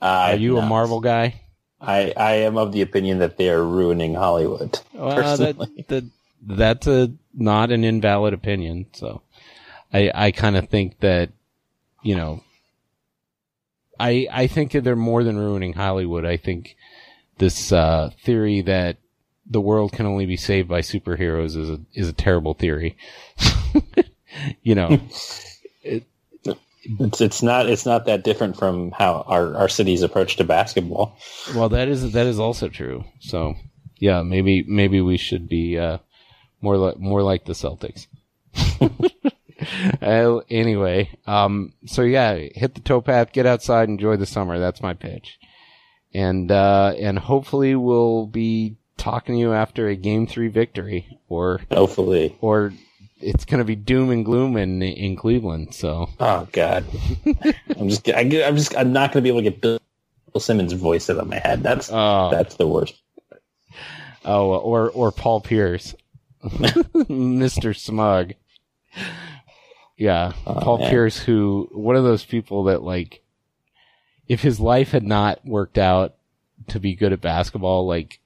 [0.00, 0.66] Uh, Are you a.
[0.66, 1.40] Marvel guy?
[1.80, 4.80] I I am of the opinion that they are ruining Hollywood.
[4.92, 5.58] Well, that,
[5.88, 6.04] that
[6.42, 8.86] that's a not an invalid opinion.
[8.94, 9.22] So,
[9.92, 11.30] I I kind of think that,
[12.02, 12.42] you know,
[13.98, 16.24] I I think that they're more than ruining Hollywood.
[16.24, 16.76] I think
[17.38, 18.98] this uh, theory that
[19.50, 22.96] the world can only be saved by superheroes is a is a terrible theory.
[24.62, 25.00] you know,
[27.00, 31.18] It's it's not it's not that different from how our, our city's approach to basketball.
[31.54, 33.04] well that is that is also true.
[33.20, 33.54] So,
[33.98, 35.98] yeah, maybe maybe we should be uh,
[36.60, 38.06] more like more like the Celtics.
[40.00, 44.58] Uh, anyway, um, so yeah, hit the towpath, get outside, enjoy the summer.
[44.58, 45.38] That's my pitch.
[46.14, 51.60] And, uh, and hopefully we'll be talking to you after a game three victory or,
[51.72, 52.36] Hopefully.
[52.40, 52.72] or
[53.20, 55.74] it's going to be doom and gloom in, in Cleveland.
[55.74, 56.84] So, Oh God,
[57.76, 59.80] I'm just I, am just I'm not going to be able to get Bill,
[60.38, 61.62] Simmons' voice out of my head.
[61.64, 62.94] That's oh, that's the worst.
[64.24, 65.94] oh, or, or Paul Pierce,
[66.44, 67.76] Mr.
[67.76, 68.34] Smug.
[69.98, 70.32] Yeah.
[70.46, 70.90] Oh, Paul man.
[70.90, 73.20] Pierce, who, one of those people that like,
[74.28, 76.14] if his life had not worked out
[76.68, 78.20] to be good at basketball, like,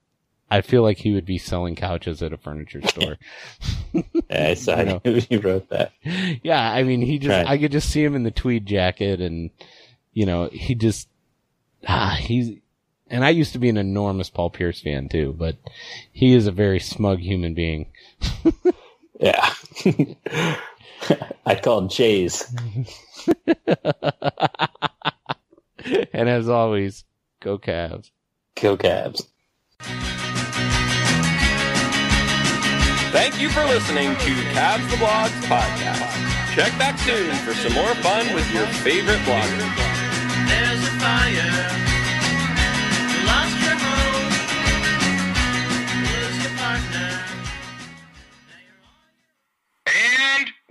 [0.50, 3.16] I feel like he would be selling couches at a furniture store.
[3.94, 5.00] Yeah, I saw You know.
[5.30, 5.92] you wrote that.
[6.42, 7.46] yeah, I mean, he just, Right.
[7.46, 9.48] I could just see him in the tweed jacket and,
[10.12, 11.08] you know, he just,
[11.88, 12.58] ah, he's,
[13.08, 15.56] and I used to be an enormous Paul Pierce fan too, but
[16.12, 17.86] he is a very smug human being.
[19.20, 19.54] Yeah.
[21.46, 22.44] I called Jays.
[26.12, 27.04] and as always,
[27.40, 28.10] go Cavs.
[28.60, 29.26] Go Cavs.
[33.12, 36.54] Thank you for listening to Cavs the Blogs podcast.
[36.54, 39.76] Check back soon for some more fun with your favorite bloggers.
[40.48, 41.51] There's a fire.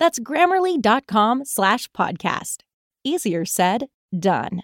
[0.00, 2.62] That's grammarly.com slash podcast.
[3.04, 3.86] Easier said,
[4.18, 4.62] done.